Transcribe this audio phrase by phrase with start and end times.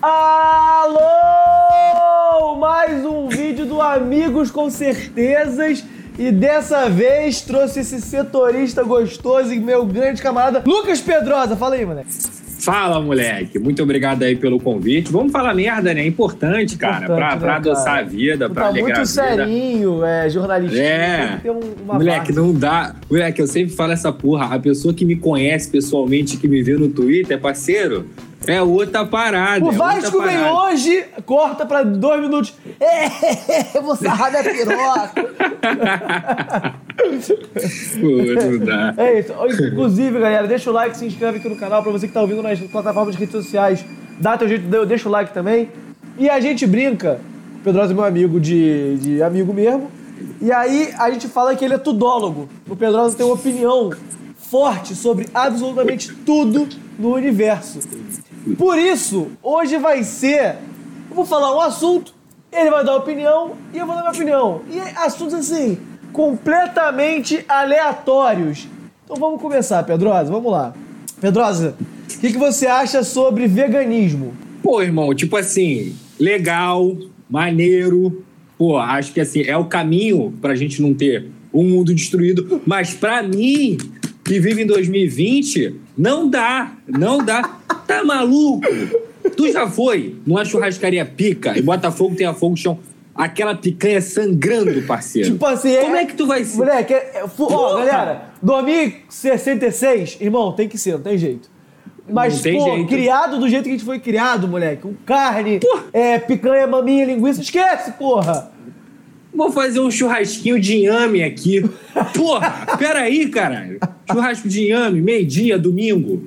[0.00, 1.08] Alô!
[2.54, 5.84] Mais um vídeo do Amigos com Certezas.
[6.16, 11.56] E dessa vez trouxe esse setorista gostoso e meu grande camarada Lucas Pedrosa.
[11.56, 12.10] Fala aí, moleque.
[12.58, 13.58] Fala, moleque.
[13.58, 15.12] Muito obrigado aí pelo convite.
[15.12, 16.00] Vamos falar merda, né?
[16.02, 18.00] É importante, cara, Importante, pra, né, pra adoçar cara?
[18.00, 19.36] a vida, Tu pra tá alegrar muito a vida.
[19.46, 20.76] serinho, é, jornalista.
[20.78, 21.40] É.
[21.46, 22.32] Um- Moleque, base.
[22.34, 22.94] não dá.
[23.10, 24.54] Moleque, eu sempre falo essa porra.
[24.54, 28.06] A pessoa que me conhece pessoalmente, que me vê no Twitter, parceiro,
[28.46, 29.64] é outra parada.
[29.64, 32.54] O é Vasco outra vem hoje, corta pra dois minutos.
[32.80, 35.12] É, vou sarrar da piroca.
[38.00, 38.08] Pô,
[38.50, 38.94] não dá.
[38.96, 39.32] É isso.
[39.66, 41.82] Inclusive, galera, deixa o like, se inscreve aqui no canal.
[41.82, 43.84] Pra você que tá ouvindo nas plataformas de redes sociais,
[44.20, 45.70] dá teu jeito, deixa o like também.
[46.16, 47.20] E a gente brinca,
[47.60, 49.90] o Pedrosa é meu amigo de, de amigo mesmo.
[50.40, 52.48] E aí a gente fala que ele é tudólogo.
[52.68, 53.90] O Pedrosa tem uma opinião
[54.36, 57.80] forte sobre absolutamente tudo no universo.
[58.56, 60.56] Por isso, hoje vai ser.
[61.10, 62.14] Eu vou falar um assunto,
[62.52, 64.62] ele vai dar opinião e eu vou dar minha opinião.
[64.70, 65.78] E assuntos assim,
[66.12, 68.66] completamente aleatórios.
[69.04, 70.74] Então vamos começar, Pedrosa, vamos lá.
[71.20, 74.34] Pedrosa, o que, que você acha sobre veganismo?
[74.62, 76.96] Pô, irmão, tipo assim, legal,
[77.28, 78.24] maneiro.
[78.56, 82.60] Pô, acho que assim, é o caminho pra gente não ter um mundo destruído.
[82.66, 83.78] Mas pra mim,
[84.24, 87.42] que vive em 2020, não dá, não dá.
[87.86, 88.66] Tá maluco?
[89.38, 92.76] Tu já foi numa churrascaria pica e Botafogo tem a fogo chão.
[93.14, 95.30] Aquela picanha sangrando, parceiro.
[95.30, 96.56] Tipo assim, Como é que tu vai ser?
[96.56, 101.48] Moleque, é, é, ó, galera, 2066, irmão, tem que ser, não tem jeito.
[102.10, 102.88] Mas, pô, jeito.
[102.88, 105.84] criado do jeito que a gente foi criado, moleque, com carne, Porra!
[105.92, 108.50] é, picanha, maminha, linguiça, esquece, porra!
[109.34, 111.62] Vou fazer um churrasquinho de inhame aqui.
[112.16, 113.78] Porra, peraí, caralho.
[114.10, 116.24] Churrasco de inhame, meio-dia, domingo.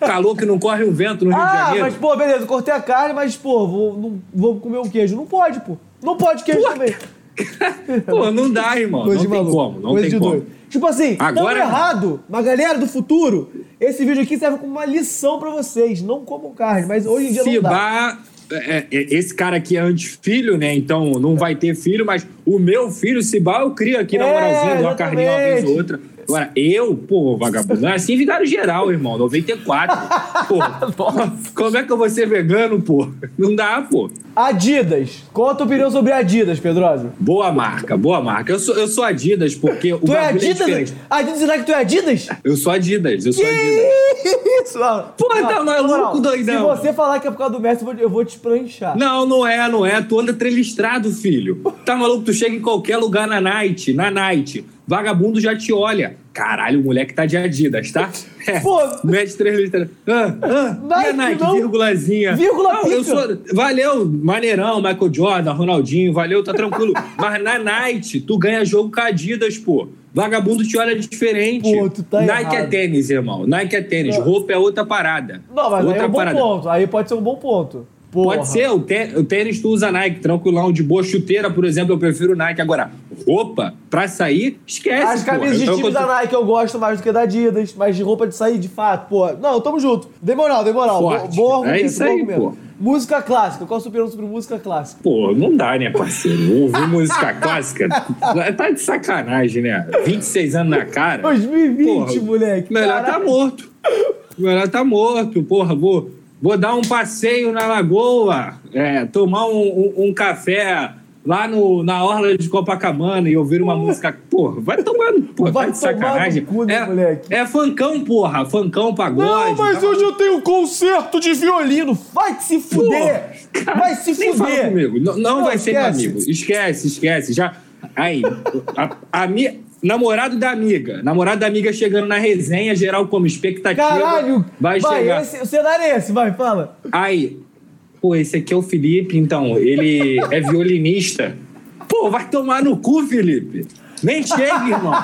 [0.00, 1.80] Calor que não corre um vento no Rio de Ah, Janeiro.
[1.86, 5.14] mas, pô, beleza, cortei a carne, mas, pô, vou, não, vou comer um queijo.
[5.16, 5.76] Não pode, pô.
[6.02, 6.72] Não pode queijo Porra!
[6.74, 6.94] também.
[8.06, 9.04] Pô, não dá, irmão.
[9.04, 9.56] Coisa não de tem maluco.
[9.56, 10.30] como, não Coisa tem de como.
[10.32, 10.46] doido.
[10.68, 13.50] Tipo assim, Agora- não errado, mas galera do futuro,
[13.80, 16.02] esse vídeo aqui serve como uma lição pra vocês.
[16.02, 17.68] Não comam carne, mas hoje em dia não dá.
[17.70, 18.18] Cibá,
[18.52, 20.74] é, é, esse cara aqui é antifilho, né?
[20.74, 24.32] Então não vai ter filho, mas o meu filho, Cibá, eu crio aqui na É,
[24.32, 26.00] moralzinha, dou uma carninha uma vez ou outra.
[26.30, 29.96] Agora, eu, pô, vagabundo, é assim vigário geral, irmão, 94.
[30.48, 30.58] Pô,
[31.54, 33.08] como é que eu vou ser vegano, pô?
[33.38, 34.10] Não dá, pô.
[34.34, 35.24] Adidas.
[35.32, 37.12] Qual a tua opinião sobre Adidas, Pedrosa?
[37.18, 38.52] Boa marca, boa marca.
[38.52, 40.56] Eu sou, eu sou Adidas porque o Tu é é Adidas?
[40.56, 40.94] diferente.
[41.08, 42.28] Adidas, será que tu é Adidas?
[42.44, 43.90] Eu sou Adidas, eu sou Adidas.
[44.62, 45.04] Isso, mano.
[45.16, 46.76] Pô, tá Não, maluco, na moral, doidão?
[46.76, 48.96] Se você falar que é por causa do Messi, eu vou, eu vou te pranchar.
[48.96, 50.00] Não, não é, não é.
[50.02, 51.56] Tu anda trelistrado, filho.
[51.84, 52.24] Tá maluco?
[52.24, 54.64] Tu chega em qualquer lugar na night, na night.
[54.90, 56.16] Vagabundo já te olha.
[56.32, 58.10] Caralho, o moleque tá de Adidas, tá?
[58.46, 58.58] É.
[58.58, 58.80] Pô.
[59.04, 59.86] Mete três listras.
[60.08, 61.52] Ah, ah, Nike, Nike, não.
[61.52, 62.34] vírgulazinha.
[62.34, 63.38] Vírgula não, eu sou.
[63.52, 66.94] Valeu, maneirão, Michael Jordan, Ronaldinho, valeu, tá tranquilo.
[67.18, 69.88] Mas na night, tu ganha jogo com a Adidas, pô.
[70.12, 71.70] Vagabundo te olha diferente.
[71.70, 72.70] Pô, tu tá Nike é errado.
[72.70, 73.46] tênis, irmão.
[73.46, 74.16] Nike é tênis.
[74.16, 74.24] Não.
[74.24, 75.42] Roupa é outra parada.
[75.54, 76.68] Não, mas aí outra é um bom ponto.
[76.68, 77.86] Aí pode ser um bom ponto.
[78.10, 78.36] Porra.
[78.38, 81.94] Pode ser, o, tê- o tênis tu usa Nike, tranquilão, de boa chuteira, por exemplo,
[81.94, 82.60] eu prefiro Nike.
[82.60, 82.90] Agora,
[83.26, 85.04] roupa, pra sair, esquece.
[85.04, 87.94] As camisas de Então, time da Nike eu gosto mais do que da Adidas, mas
[87.94, 89.32] de roupa de sair, de fato, pô.
[89.34, 90.08] Não, tamo junto.
[90.20, 91.00] Dei moral, dei moral.
[91.00, 91.36] Bo- Forte.
[91.36, 92.52] Bom argumento, É isso aí, pô.
[92.80, 93.66] Música clássica.
[93.66, 95.00] Qual a sua opinião sobre música clássica?
[95.02, 96.62] Pô, não dá, né, parceiro?
[96.62, 97.88] Ouvir música clássica
[98.56, 99.86] tá de sacanagem, né?
[100.04, 101.22] 26 anos na cara.
[101.22, 102.72] 2020, Porra, moleque.
[102.72, 103.26] Melhor tá Caralho.
[103.26, 103.70] morto.
[104.38, 105.74] Melhor tá morto, porra.
[105.74, 106.10] Vou,
[106.40, 109.60] vou dar um passeio na lagoa, é, tomar um,
[109.96, 110.92] um- um café
[111.26, 114.16] lá no, na orla de Copacabana e ouvir uma música.
[114.30, 116.44] Porra, vai tomando, porra, Vai tá de tomar no sacanagem.
[116.46, 117.34] cu, né, é, moleque?
[117.34, 118.46] é funkão, porra.
[118.46, 119.28] Funkão, pagode.
[119.28, 121.92] Não, mas tá hoje eu tenho um concerto de violino.
[122.14, 123.38] Vai se fuder.
[123.52, 124.68] Cara, Vai se nem fala fuder.
[124.70, 124.98] comigo.
[125.00, 126.04] Não, não Não, vai ser meu esquece.
[126.06, 126.30] amigo.
[126.30, 127.32] Esquece, esquece.
[127.34, 127.52] Já.
[127.96, 128.22] Aí,
[128.76, 131.02] a, a mi- namorado da amiga.
[131.02, 133.88] Namorado da amiga chegando na resenha, geral como expectativa.
[133.88, 134.44] Caralho.
[134.58, 135.22] Vai, chegar.
[135.22, 136.78] esse, o cenário é esse, vai, fala.
[136.92, 137.38] Aí,
[138.00, 139.58] pô, esse aqui é o Felipe, então.
[139.58, 141.36] Ele é violinista.
[141.88, 143.66] Pô, vai tomar no cu, Felipe.
[144.02, 144.94] Nem chega, irmão.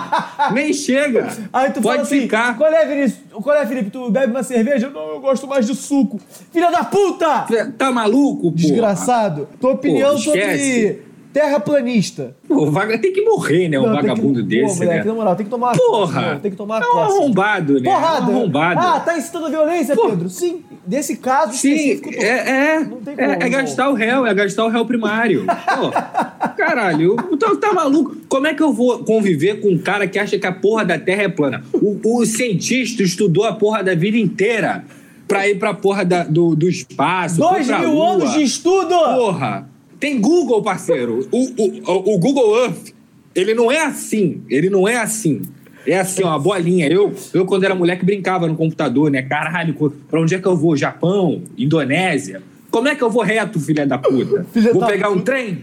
[0.52, 1.29] Nem chega.
[1.52, 2.56] Aí tu Pode fala assim, ficar.
[2.56, 3.20] qual é, Vinícius?
[3.31, 3.90] Qual é, Felipe?
[3.90, 4.88] Tu bebe uma cerveja?
[4.88, 6.19] Não, eu gosto mais de suco.
[6.50, 7.46] Filha da puta!
[7.76, 8.56] Tá maluco, pô?
[8.56, 9.49] Desgraçado.
[9.61, 11.02] Tua opinião Pô, sobre
[11.37, 12.35] terraplanista.
[12.49, 13.79] Pô, o vaga tem que morrer, né?
[13.79, 15.05] Um Não, tem que- vagabundo Pô, desse, moleque, né?
[15.05, 16.38] na moral, tem que tomar Porra!
[16.41, 17.91] tem que tomar É um arrombado, né?
[17.91, 18.31] Porrada.
[18.31, 18.81] É um arrombado.
[18.81, 20.09] Ah, tá incitando a violência, Pô.
[20.09, 20.31] Pedro?
[20.31, 20.62] Sim.
[20.87, 24.69] Desse caso Sim, é, é, tem é, como, é gastar o réu, é gastar o
[24.69, 25.44] réu primário.
[25.47, 25.91] Pô,
[26.56, 28.17] caralho, tá, tá maluco?
[28.29, 30.99] Como é que eu vou conviver com um cara que acha que a porra da
[30.99, 31.62] Terra é plana?
[31.75, 34.85] O, o cientista estudou a porra da vida inteira.
[35.29, 37.39] pra ir pra porra da- do, do espaço.
[37.39, 38.11] Dois mil Lua.
[38.12, 38.94] anos de estudo!
[38.97, 39.69] Porra!
[39.98, 41.26] Tem Google, parceiro.
[41.31, 42.88] O, o, o- Google Earth,
[43.34, 44.43] ele não é assim.
[44.48, 45.43] Ele não é assim.
[45.87, 46.88] É assim, ó, uma bolinha.
[46.88, 49.22] Eu, eu, quando era moleque, brincava no computador, né?
[49.22, 49.75] Caralho,
[50.08, 50.76] pra onde é que eu vou?
[50.76, 51.43] Japão?
[51.56, 52.43] Indonésia?
[52.70, 54.44] Como é que eu vou reto, filha da puta?
[54.52, 55.32] Filha vou da pegar um puta.
[55.32, 55.62] trem?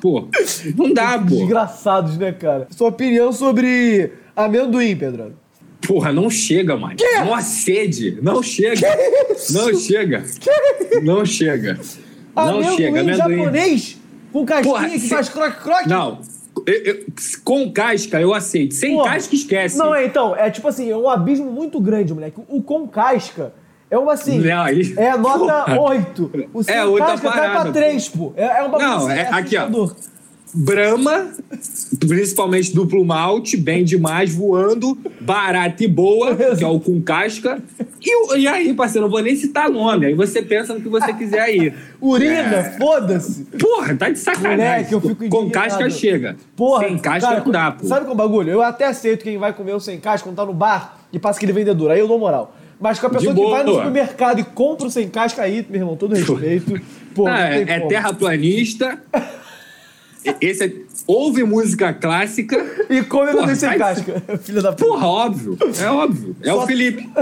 [0.00, 0.28] Pô,
[0.76, 1.34] não dá, pô.
[1.36, 2.68] Desgraçados, né, cara?
[2.70, 5.34] Sua opinião sobre amendoim, Pedro?
[5.86, 6.94] Porra, não chega, mano.
[7.26, 8.18] Uma sede.
[8.22, 8.86] Não chega.
[9.50, 10.24] Não chega.
[11.02, 11.78] Não chega.
[12.34, 13.00] Não amendoim chega.
[13.00, 13.36] Amendoim.
[13.38, 13.96] japonês
[14.32, 15.88] com casquinha Porra, que se- faz croque-croque?
[15.88, 16.18] Não.
[16.66, 17.04] Eu- eu-
[17.44, 18.74] com casca eu aceito.
[18.74, 19.12] Sem Porra.
[19.14, 19.78] casca esquece.
[19.78, 22.40] Não, é, então, é tipo assim, é um abismo muito grande, moleque.
[22.48, 23.52] O com casca
[23.90, 24.38] é uma assim.
[24.40, 25.80] Não, aí- É nota Porra.
[25.80, 26.30] 8.
[26.52, 28.32] O sem É casca cai pra parada, 3, pô.
[28.36, 29.68] É, é um bagulho Não, assim, é- aqui, ó.
[30.52, 31.28] Brahma,
[31.98, 37.62] principalmente duplo malte, bem demais, voando, barata e boa, que é o com casca.
[38.02, 40.06] E, e aí, parceiro, não vou nem citar nome.
[40.06, 41.72] Aí você pensa no que você quiser aí.
[42.00, 42.76] Urina, É.
[42.78, 43.44] foda-se.
[43.58, 44.56] Porra, tá de sacanagem.
[44.58, 46.36] Moleque, eu fico com casca chega.
[46.56, 47.86] Porra, Sem casca cara, não dá, pô.
[47.86, 48.50] Sabe qual é o bagulho?
[48.50, 51.38] Eu até aceito quem vai comer o sem casca quando tá no bar e passa
[51.38, 51.90] aquele vendedor.
[51.90, 52.56] Aí eu dou moral.
[52.80, 55.80] Mas com a pessoa que vai no supermercado e compra o sem casca aí, meu
[55.82, 56.80] irmão, todo respeito.
[57.14, 58.98] Pô, Ah, é, é terraplanista.
[60.40, 60.72] Esse é,
[61.06, 62.56] ouve música clássica.
[62.90, 64.22] E come Porra, sem casca.
[64.42, 64.84] Filha da puta.
[64.90, 65.58] Porra, óbvio.
[65.80, 66.36] É óbvio.
[66.42, 67.08] É Só- o Felipe.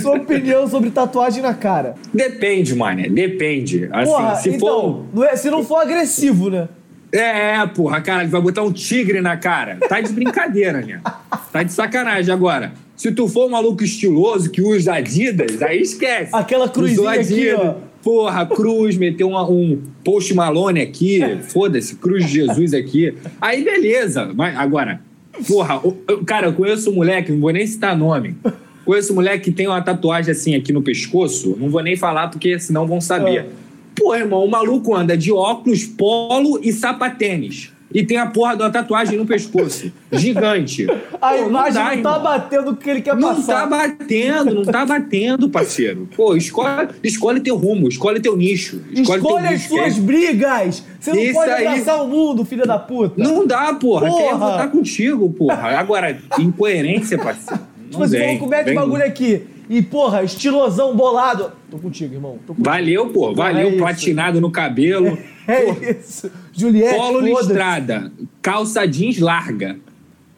[0.00, 1.94] Sua opinião sobre tatuagem na cara.
[2.12, 3.08] Depende, mano.
[3.10, 3.88] Depende.
[3.92, 5.24] Assim, Porra, se então, for.
[5.24, 6.68] é- se não for agressivo, né?
[7.10, 9.78] É, porra, cara, vai botar um tigre na cara.
[9.88, 11.00] Tá de brincadeira, né?
[11.50, 12.32] Tá de sacanagem.
[12.32, 16.30] Agora, se tu for um maluco estiloso que usa Adidas, aí esquece.
[16.34, 17.76] Aquela cruzinha aqui, ó.
[18.02, 23.12] Porra, cruz, meteu uma- um post Malone aqui, foda-se, cruz de Jesus aqui.
[23.40, 25.00] Aí beleza, mas agora,
[25.46, 28.36] porra, eu- cara, eu conheço um moleque, não vou nem citar nome.
[28.84, 32.28] Conheço um moleque que tem uma tatuagem assim aqui no pescoço, não vou nem falar
[32.28, 33.40] porque senão vão saber.
[33.40, 33.46] Ah.
[33.94, 37.72] Pô, irmão, o maluco anda de óculos, polo e sapatênis.
[37.92, 39.90] E tem a porra de uma tatuagem no pescoço.
[40.12, 40.86] Gigante.
[41.22, 42.22] A Pô, imagem dá, não, tá irmão.
[42.22, 43.60] batendo o que ele quer Não passar.
[43.62, 46.06] tá batendo, não tá batendo, parceiro.
[46.14, 48.80] Pô, escolhe, escolhe teu rumo, escolhe teu nicho.
[48.92, 50.84] Escolhe, teu Escolha as nicho, suas é- brigas.
[51.00, 51.66] Você não Isso pode aí.
[51.66, 53.14] abraçar o mundo, filha da puta.
[53.22, 54.06] Não dá, porra.
[54.06, 54.22] Porra.
[54.28, 55.68] Quem votar contigo, porra?
[55.78, 57.62] Agora, incoerência, parceiro.
[57.86, 58.74] Tipo Não assim, vem, vamos comer esse vem.
[58.74, 59.42] bagulho aqui.
[59.68, 61.52] E, porra, estilosão bolado.
[61.70, 62.38] Tô contigo, irmão.
[62.46, 62.64] Tô contigo.
[62.70, 63.34] Valeu, pô.
[63.34, 65.18] Valeu, É platinado no cabelo.
[65.48, 66.30] É isso.
[66.52, 68.12] Juliette, Polo listrada,
[68.42, 69.78] calça jeans larga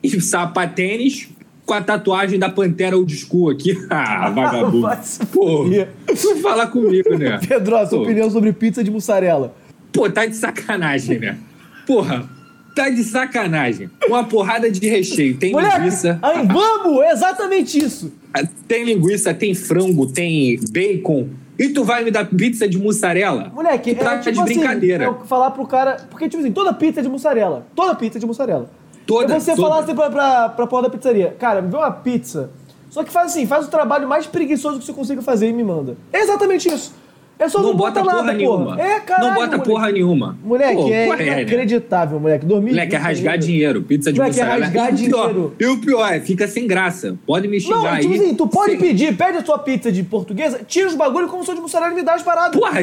[0.01, 1.29] e sapatênis
[1.67, 3.77] com a tatuagem da Pantera Old School aqui.
[3.91, 4.89] Ah, vagabundo.
[5.33, 7.41] Pô, não fala comigo, né?
[7.47, 8.05] Pedro, a sua Pô.
[8.05, 9.53] opinião sobre pizza de mussarela.
[9.93, 11.39] Pô, tá de sacanagem, né?
[11.87, 12.31] Porra,
[12.75, 13.91] tá de sacanagem.
[14.07, 15.37] Uma porrada de recheio.
[15.37, 17.03] Tem Moleque, linguiça, aí, vamos!
[17.03, 18.13] É exatamente isso.
[18.67, 21.29] tem linguiça, tem frango, tem bacon.
[21.59, 23.53] E tu vai me dar pizza de mussarela?
[23.55, 25.11] Moleque, tá é tipo de brincadeira.
[25.11, 25.99] assim, eu falar pro cara...
[26.09, 27.67] Porque, tipo assim, toda pizza é de mussarela.
[27.75, 28.71] Toda pizza é de mussarela.
[29.07, 29.69] Toda, você toda.
[29.69, 32.51] falar assim pra, pra, pra porra da pizzaria, cara, me vê uma pizza.
[32.89, 35.63] Só que faz assim, faz o trabalho mais preguiçoso que você consiga fazer e me
[35.63, 35.97] manda.
[36.13, 36.95] É exatamente isso.
[37.41, 38.81] É só não, Não bota botar porra nada, nenhuma.
[38.81, 39.65] É, caralho, não bota moleque.
[39.71, 40.39] porra nenhuma.
[40.45, 41.27] Moleque, Pô, é qual né?
[41.27, 42.45] inacreditável, moleque.
[42.47, 42.71] Dormir.
[42.71, 43.83] Moleque, é rasgar dinheiro.
[43.83, 45.55] Pizza de Moleque, é rasgar e pior, dinheiro.
[45.59, 47.17] E o pior é, fica sem graça.
[47.27, 48.03] Pode me xingar Não, aí.
[48.03, 51.29] tipo assim, tu pode sem- pedir, pede a sua pizza de portuguesa, tira os bagulho
[51.29, 52.61] como se fosse de mussarela e me dá as paradas.
[52.61, 52.83] Porra,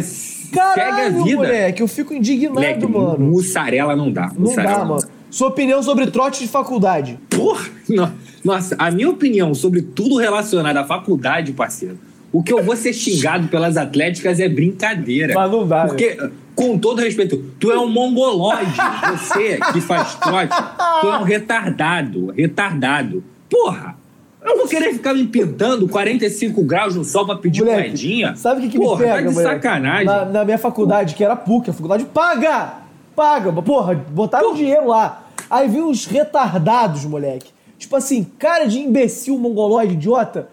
[0.52, 1.36] Caralho, a vida.
[1.38, 3.20] moleque, eu fico indignado, Moleque, mano.
[3.20, 4.32] mussarela não dá.
[4.34, 5.02] Não mussarela dá, mano.
[5.30, 7.20] Sua opinião sobre trote de faculdade.
[7.30, 7.66] Porra!
[7.90, 8.12] no-
[8.44, 11.98] Nossa, a minha opinião sobre tudo relacionado à faculdade, parceiro,
[12.32, 15.34] o que eu vou ser xingado pelas atléticas é brincadeira.
[15.34, 15.90] Mas não dá, né?
[15.90, 16.18] Porque,
[16.56, 18.74] com todo respeito, tu é um mongoloide.
[19.12, 20.56] Você que faz trote,
[21.02, 22.32] tu é um retardado.
[22.36, 23.24] Retardado.
[23.50, 23.96] Porra!
[24.44, 28.36] Eu vou querer ficar me pintando 45 graus no sol pra pedir Moleque, moedinha?
[28.36, 29.54] Sabe o que, que Porra, me pega, tá de moleque?
[29.56, 30.06] sacanagem.
[30.06, 32.74] Na, na minha faculdade, que era PUC, a faculdade paga!
[33.16, 33.52] Paga!
[33.62, 35.24] Porra, botaram dinheiro lá.
[35.50, 37.52] Aí vi uns retardados, moleque.
[37.78, 40.48] Tipo assim, cara de imbecil, mongolóide, idiota.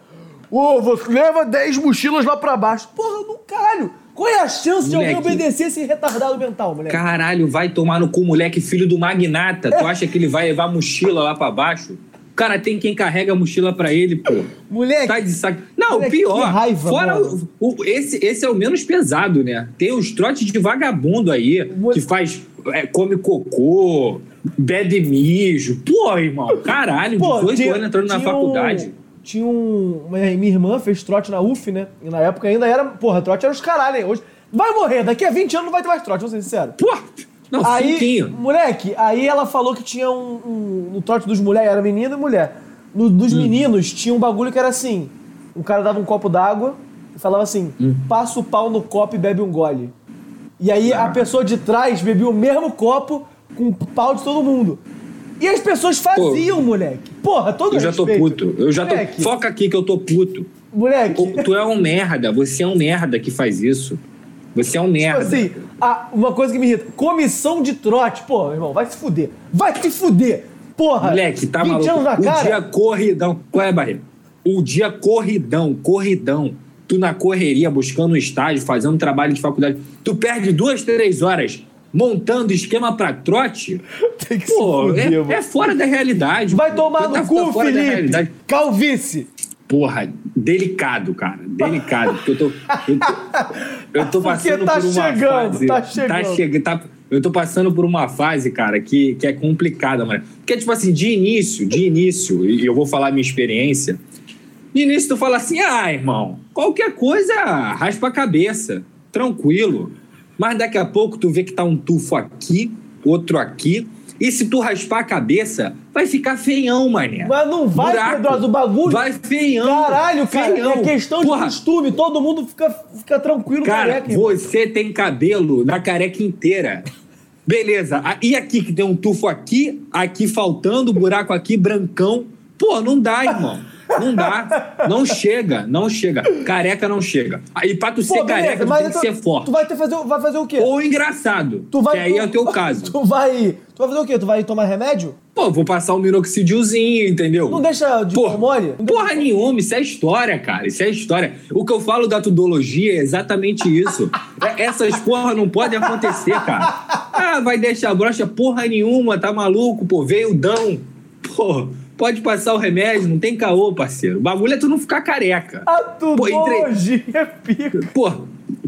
[0.57, 2.87] Ô, você leva 10 mochilas lá pra baixo.
[2.95, 3.91] Porra, no caralho.
[4.13, 5.27] Qual é a chance de alguém Moleque.
[5.35, 6.95] obedecer esse retardado mental, moleque?
[6.95, 9.69] Caralho, vai tomar no cu, moleque, filho do magnata.
[9.69, 11.97] Tu acha que ele vai levar a mochila lá pra baixo?
[12.31, 14.33] O cara tem quem carrega a mochila pra ele, pô.
[14.69, 15.57] Moleque, Tá de sac...
[15.77, 16.45] Não, Moleque, pior.
[16.49, 19.67] raiva, fora o, o- esse, esse é o menos pesado, né?
[19.77, 22.41] Tem os trotes de vagabundo aí, que faz.
[22.73, 24.21] é, come cocô,
[24.57, 25.81] bebe mijo.
[25.85, 28.85] Pô, irmão, caralho, 18 anos entrando na tinha faculdade.
[28.87, 30.03] Um, tinha um.
[30.09, 31.87] Minha, minha irmã fez trote na UF, né?
[32.01, 32.85] E na época ainda era.
[32.85, 34.05] Porra, trote era os caralho, hein?
[34.05, 34.21] Hoje.
[34.53, 36.75] Vai morrer, daqui a 20 anos não vai ter mais trote, vamos ser sinceros.
[36.77, 36.95] Pô,
[37.51, 41.81] não, Aí, moleque, aí ela falou que tinha um, um- No trote dos mulheres, era
[41.81, 42.55] menino e mulher.
[42.93, 43.41] No, dos Hum.
[43.41, 45.09] meninos tinha um bagulho que era assim:
[45.55, 46.75] um cara dava um copo d'água
[47.15, 47.95] e falava assim: Hum.
[48.07, 49.91] passa o pau no copo e bebe um gole.
[50.59, 51.05] E aí Ah.
[51.05, 53.27] a pessoa de trás bebia o mesmo copo
[53.57, 54.79] com o pau de todo mundo.
[55.41, 57.11] E as pessoas faziam, moleque.
[57.25, 58.45] Porra, todo Eu já tô respeito.
[58.47, 58.55] puto.
[58.61, 58.93] Eu já tô.
[58.95, 60.45] Moleque, Foca aqui que eu tô puto.
[60.73, 62.31] Moleque, Ô, Tu é um merda.
[62.31, 63.97] Você é um merda que faz isso.
[64.55, 65.19] Você é um tipo merda.
[65.21, 65.51] assim,
[65.81, 68.23] a- uma coisa que me irrita: comissão de trote.
[68.27, 69.29] Pô, irmão, vai se fuder.
[69.51, 70.45] Vai te fuder.
[70.77, 71.09] Porra.
[71.09, 71.89] Moleque, tá 20 maluco?
[71.91, 72.41] anos na o cara.
[72.43, 73.39] dia corridão.
[73.51, 74.01] Qual é, Barreto?
[74.45, 76.53] O dia corridão, corridão.
[76.87, 79.77] Tu na correria, buscando um estágio, fazendo trabalho de faculdade.
[80.03, 81.63] Tu perde duas, três horas
[81.95, 83.79] montando esquema pra trote.
[84.27, 86.53] Tem que Pô, se fuder, é, é fora da realidade.
[86.53, 86.75] Vai pô.
[86.83, 88.31] tomar Tu no tá- tá cu, Felipe.
[88.45, 89.27] Calvície.
[89.67, 91.39] Porra, delicado, cara.
[91.47, 92.13] Delicado.
[92.15, 92.45] Porque eu tô.
[92.87, 95.65] Eu tô, eu tô passando tá por uma chegando, fase.
[95.65, 96.35] tá chegando.
[96.35, 100.23] chega- tá- eu tô passando por uma fase, cara, que, que é complicada, mano.
[100.37, 103.97] Porque, tipo assim, de início, de início, e eu vou falar a minha experiência.
[104.73, 107.33] De início, tu fala assim: ah, irmão, qualquer coisa,
[107.73, 108.83] raspa a cabeça.
[109.11, 109.91] Tranquilo.
[110.37, 112.71] Mas daqui a pouco tu vê que tá um tufo aqui,
[113.05, 113.87] outro aqui.
[114.19, 117.25] E se tu raspar a cabeça, vai ficar feião, mané.
[117.27, 118.15] Mas não vai, Buraco.
[118.21, 118.91] Pedroso, o bagulho.
[118.91, 119.67] Vai feião.
[119.67, 120.71] Caralho, cara, feião.
[120.71, 121.91] é questão de Porra, costume.
[121.91, 124.11] Todo mundo fica, fica tranquilo, Cara, careca.
[124.11, 124.29] irmão.
[124.29, 126.83] você tem cabelo na careca inteira.
[127.45, 128.01] Beleza.
[128.21, 132.25] E aqui que tem um tufo aqui, aqui faltando, buraco aqui, brancão.
[132.57, 133.59] Pô, não dá, irmão.
[133.99, 134.75] Não dá.
[134.89, 136.23] Não chega, não chega.
[136.43, 137.41] Careca não chega.
[137.53, 139.45] Aí pra tu ser Pô, beleza, careca, tu tem que então, ser forte.
[139.45, 140.59] Tu vai, ter fazer, vai fazer o quê?
[140.59, 141.65] Ou engraçado.
[141.71, 142.83] tu vai, que aí é o teu caso.
[142.91, 144.19] Tu vai, tu vai fazer o quê?
[144.19, 145.15] Tu vai tomar remédio?
[145.33, 147.49] Pô, vou passar um minoxidilzinho, entendeu?
[147.49, 148.73] Não deixa de Porra, mole?
[148.77, 150.65] Não deixa- Porra nenhuma, isso é história, cara.
[150.67, 151.33] Isso é história.
[151.51, 154.09] O que eu falo da tudologia é exatamente isso.
[154.41, 157.09] É- Essas porra não podem acontecer, cara.
[157.13, 160.79] Ah, vai deixar brocha porra nenhuma, tá maluco, pô, veio dão.
[161.35, 164.17] Pô, pode passar o remédio, não tem caô, parceiro.
[164.17, 165.63] O bagulho é tu não ficar careca.
[165.65, 167.79] A Pô, entre- tudologia é pica.
[167.93, 168.11] Pô,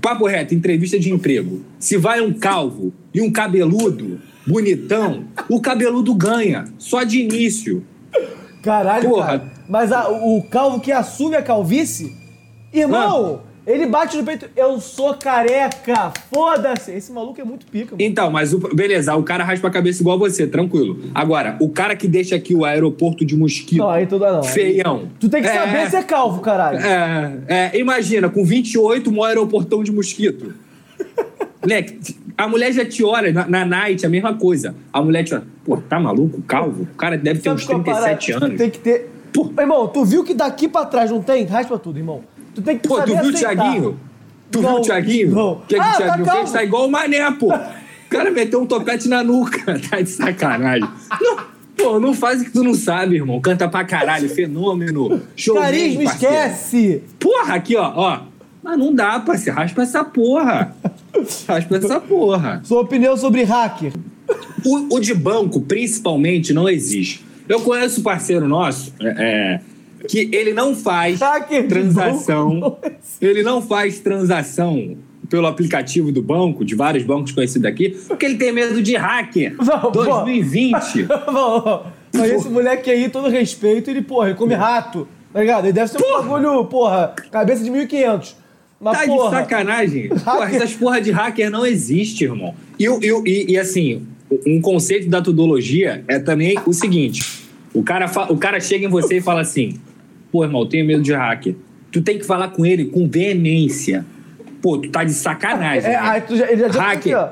[0.01, 1.61] papo reto, entrevista de emprego.
[1.79, 7.83] Se vai um calvo e um cabeludo, bonitão, o cabeludo ganha, só de início.
[8.63, 9.25] Caralho, Porra.
[9.39, 9.51] cara.
[9.69, 12.13] Mas a- o calvo que assume a calvície,
[12.73, 14.49] irmão, ele bate no peito.
[14.55, 16.13] Eu sou careca.
[16.33, 16.91] Foda-se.
[16.93, 18.01] Esse maluco é muito pica, mano.
[18.01, 20.97] Então, mas o, beleza, o cara raspa a cabeça igual você, tranquilo.
[21.13, 24.43] Agora, o cara que deixa aqui o aeroporto de mosquito, Não, aí tu dá não.
[24.43, 25.09] feião.
[25.19, 26.79] Tu tem que É, saber se é calvo, caralho.
[26.79, 27.39] É,
[27.73, 30.53] é, imagina, com 28, maior aeroportão de mosquito.
[31.61, 34.73] Moleque, a mulher já te olha, na, na night, a mesma coisa.
[34.93, 36.41] A mulher te olha, pô, tá maluco?
[36.43, 36.83] Calvo?
[36.83, 38.05] O cara deve ter Sabe uns qual a parada?
[38.15, 38.57] 37 anos.
[38.57, 39.09] Tem que ter.
[39.33, 39.51] Pô.
[39.59, 41.43] Irmão, tu viu que daqui pra trás não tem?
[41.43, 42.21] Raspa tudo, irmão.
[42.57, 43.33] Tu tem que Pô, saber tu viu o.
[43.33, 43.99] Thiaguinho?
[44.49, 45.29] Tu Não, viu o Thiaguinho?
[45.31, 45.51] não.
[45.51, 46.39] O que, que Ah, o tá Thiaguinho calvo.
[46.41, 46.51] fez?
[46.53, 47.53] Tá igual o Mané, pô.
[48.07, 49.77] O cara meteu um topete na nuca.
[49.91, 50.89] Tá de sacanagem.
[51.21, 51.37] Não,
[51.77, 53.39] pô, não faz o que tu não sabe, irmão.
[53.39, 55.21] Canta pra caralho, fenômeno.
[55.35, 56.33] Showman, Carisma, parceiro.
[56.35, 57.03] esquece!
[57.19, 58.19] Porra, aqui, ó, ó.
[58.63, 59.59] Mas não dá, parceiro.
[59.59, 60.73] Raspa essa porra.
[61.47, 62.61] Raspa essa porra.
[62.63, 63.91] Sua opinião sobre hacker.
[64.65, 67.23] O, o de banco, principalmente, não existe.
[67.47, 69.61] Eu conheço um parceiro nosso, é, é,
[70.07, 72.77] que ele não faz de transação.
[73.21, 74.97] ele não faz transação
[75.29, 79.55] pelo aplicativo do banco, de vários bancos conhecidos aqui, porque ele tem medo de hacker.
[79.59, 80.03] Não, pô.
[80.03, 81.03] 2020.
[81.03, 85.65] Bom, Mas esse moleque aí, todo respeito, ele, porra, ele come rato, tá ligado?
[85.65, 88.35] Ele deve ser um bagulho, porra, cabeça de 1.500.
[88.79, 90.09] Mas, Tá de porra, sacanagem.
[90.23, 92.53] Porra, essas porra de hacker não existe, irmão.
[92.79, 94.03] E, o- e, e, assim,
[94.45, 97.25] um conceito da tudologia é também o seguinte:
[97.73, 99.79] o cara, o cara chega em você e fala assim:
[100.31, 101.55] pô, irmão, eu tenho medo de hacker.
[101.91, 104.05] Tu tem que falar com ele com veemência.
[104.61, 105.89] Pô, tu tá de sacanagem.
[105.89, 105.97] é, né?
[105.97, 106.97] aí tu já, ele já já Hacker.
[106.97, 107.29] aqui, ó.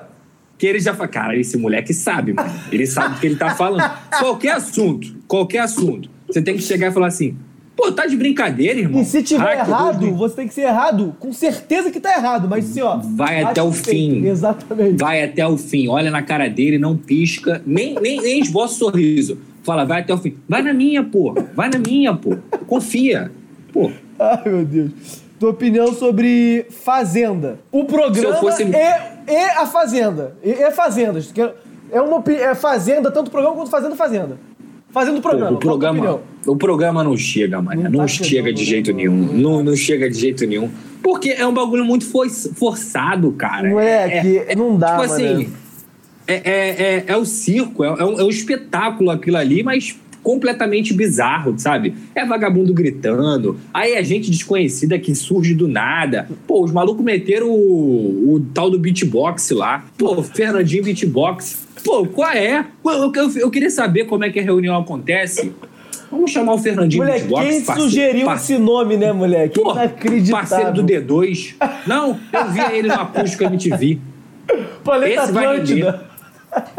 [0.57, 2.49] Que ele já fala, cara, esse moleque sabe, mano.
[2.71, 3.83] Ele sabe o que ele tá falando.
[4.19, 6.09] Qualquer assunto, qualquer assunto.
[6.27, 7.35] Você tem que chegar e falar assim:
[7.75, 9.01] pô, tá de brincadeira, irmão?
[9.01, 12.47] E se tiver Hacker, errado, você tem que ser errado, com certeza que tá errado,
[12.47, 12.97] mas assim, ó.
[12.97, 14.25] Vai até o fim.
[14.25, 14.97] Exatamente.
[14.97, 18.77] vai até o fim, olha na cara dele, não pisca, nem, nem, nem esboça o
[18.77, 19.37] sorriso.
[19.65, 20.35] Fala, vai até o fim.
[20.47, 21.33] Vai na minha, pô.
[21.55, 22.37] Vai na minha, pô.
[22.67, 23.31] Confia.
[23.73, 24.91] Pô, Ai, meu Deus.
[25.39, 27.59] Tua opinião sobre Fazenda.
[27.71, 30.37] O programa Se eu fosse- é, é a Fazenda.
[30.43, 31.19] É, é Fazenda.
[31.91, 34.37] É uma é Fazenda, tanto o programa quanto Fazenda Fazenda.
[34.91, 35.57] Fazendo o pô, programa.
[35.57, 37.83] o programa, tua o programa não chega, mano.
[37.83, 39.13] Não Não, tá chega de né, jeito nenhum.
[39.33, 40.69] Não, não chega de jeito nenhum.
[41.03, 43.67] Porque é um bagulho muito for- forçado, cara.
[43.69, 45.13] Moleque, não dá, Tipo mano.
[45.13, 45.49] assim,
[46.27, 49.95] é, é, é, é o circo, é, é um, é um espetáculo aquilo ali, mas
[50.23, 51.93] completamente bizarro, sabe?
[52.15, 56.27] É vagabundo gritando, aí é gente desconhecida que surge do nada.
[56.47, 59.85] Pô, os malucos meteram o, o tal do beatbox lá.
[59.97, 61.63] Pô, Fernandinho beatbox.
[61.83, 62.65] Pô, qual é?
[62.83, 65.51] Eu, eu, eu queria saber como é que a reunião acontece.
[66.09, 69.59] Vamos chamar o Fernandinho Moleque, Beatbox, quem parceiro- sugeriu parceiro- esse nome, né, moleque?
[69.59, 70.31] Pô, Inacreditável.
[70.49, 71.53] Parceiro do D2.
[71.85, 73.99] Não, eu via ele no acústico MTV.
[74.83, 76.05] Planeta Esse vai Atlântida.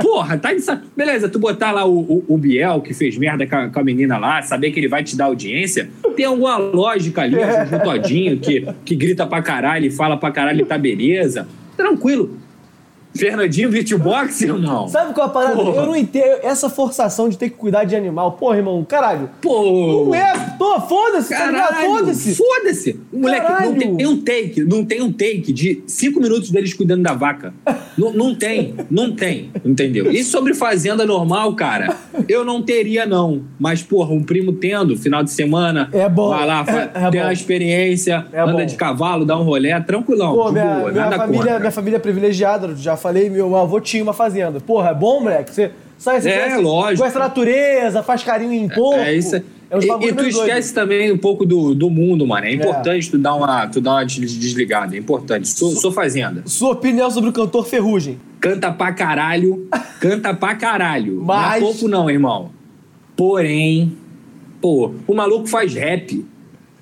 [0.00, 0.82] Porra, tá de.
[0.96, 3.84] Beleza, tu botar lá o, o- o Biel, que fez merda com a, com a
[3.84, 7.82] menina lá, saber que ele vai te dar audiência, tem alguma lógica ali, o Juju
[7.84, 11.46] Todinho, que, que grita pra caralho e fala pra caralho e tá beleza.
[11.76, 12.38] Tranquilo.
[13.16, 14.88] Fernandinho Beatbox, irmão?
[14.88, 15.56] Sabe qual é a parada?
[15.56, 15.76] Porra.
[15.76, 18.32] Eu não entendo essa forçação de ter que cuidar de animal.
[18.32, 19.30] Porra, irmão, caralho.
[19.40, 20.04] Pô!
[20.06, 21.50] Não é, tô, foda-se, tá?
[21.50, 22.34] Caralho, Foda-se.
[22.34, 23.00] Foda-se!
[23.12, 23.70] O Moleque, Caralho.
[23.70, 27.12] não tem, tem um take, não tem um take de cinco minutos deles cuidando da
[27.14, 27.52] vaca.
[27.96, 30.10] não, não tem, não tem, entendeu?
[30.10, 31.96] E sobre fazenda normal, cara,
[32.28, 33.42] eu não teria, não.
[33.58, 36.28] Mas, porra, um primo tendo, final de semana, É bom.
[36.30, 37.26] vai lá, fa- É tem bom.
[37.26, 38.66] uma experiência, É anda bom.
[38.66, 41.58] de cavalo, dá um rolê, tranquilão, Pô, minha, boa, minha família, contra.
[41.60, 44.60] minha família é privilegiada, já falei, meu avô tinha uma fazenda.
[44.60, 45.54] Porra, é bom, moleque?
[45.54, 46.98] Você sai, você É, conhece, lógico.
[46.98, 48.98] conhece a natureza, faz carinho em porco.
[49.00, 49.36] É isso.
[49.68, 50.28] É uns e, e tu meio doido.
[50.28, 52.46] esquece também um pouco do, do mundo, mano.
[52.46, 54.94] É importante tu dar uma, tu dar uma des- desligada.
[54.94, 55.48] É importante.
[55.48, 56.42] Sou, sou fazenda.
[56.46, 58.18] Sua opinião sobre o cantor Ferrugem.
[58.40, 59.66] Canta pra caralho.
[60.00, 61.20] Canta pra caralho.
[61.24, 62.50] Mas- Não é pouco, não, irmão.
[63.16, 63.96] Porém,
[64.60, 66.24] pô, o maluco faz rap.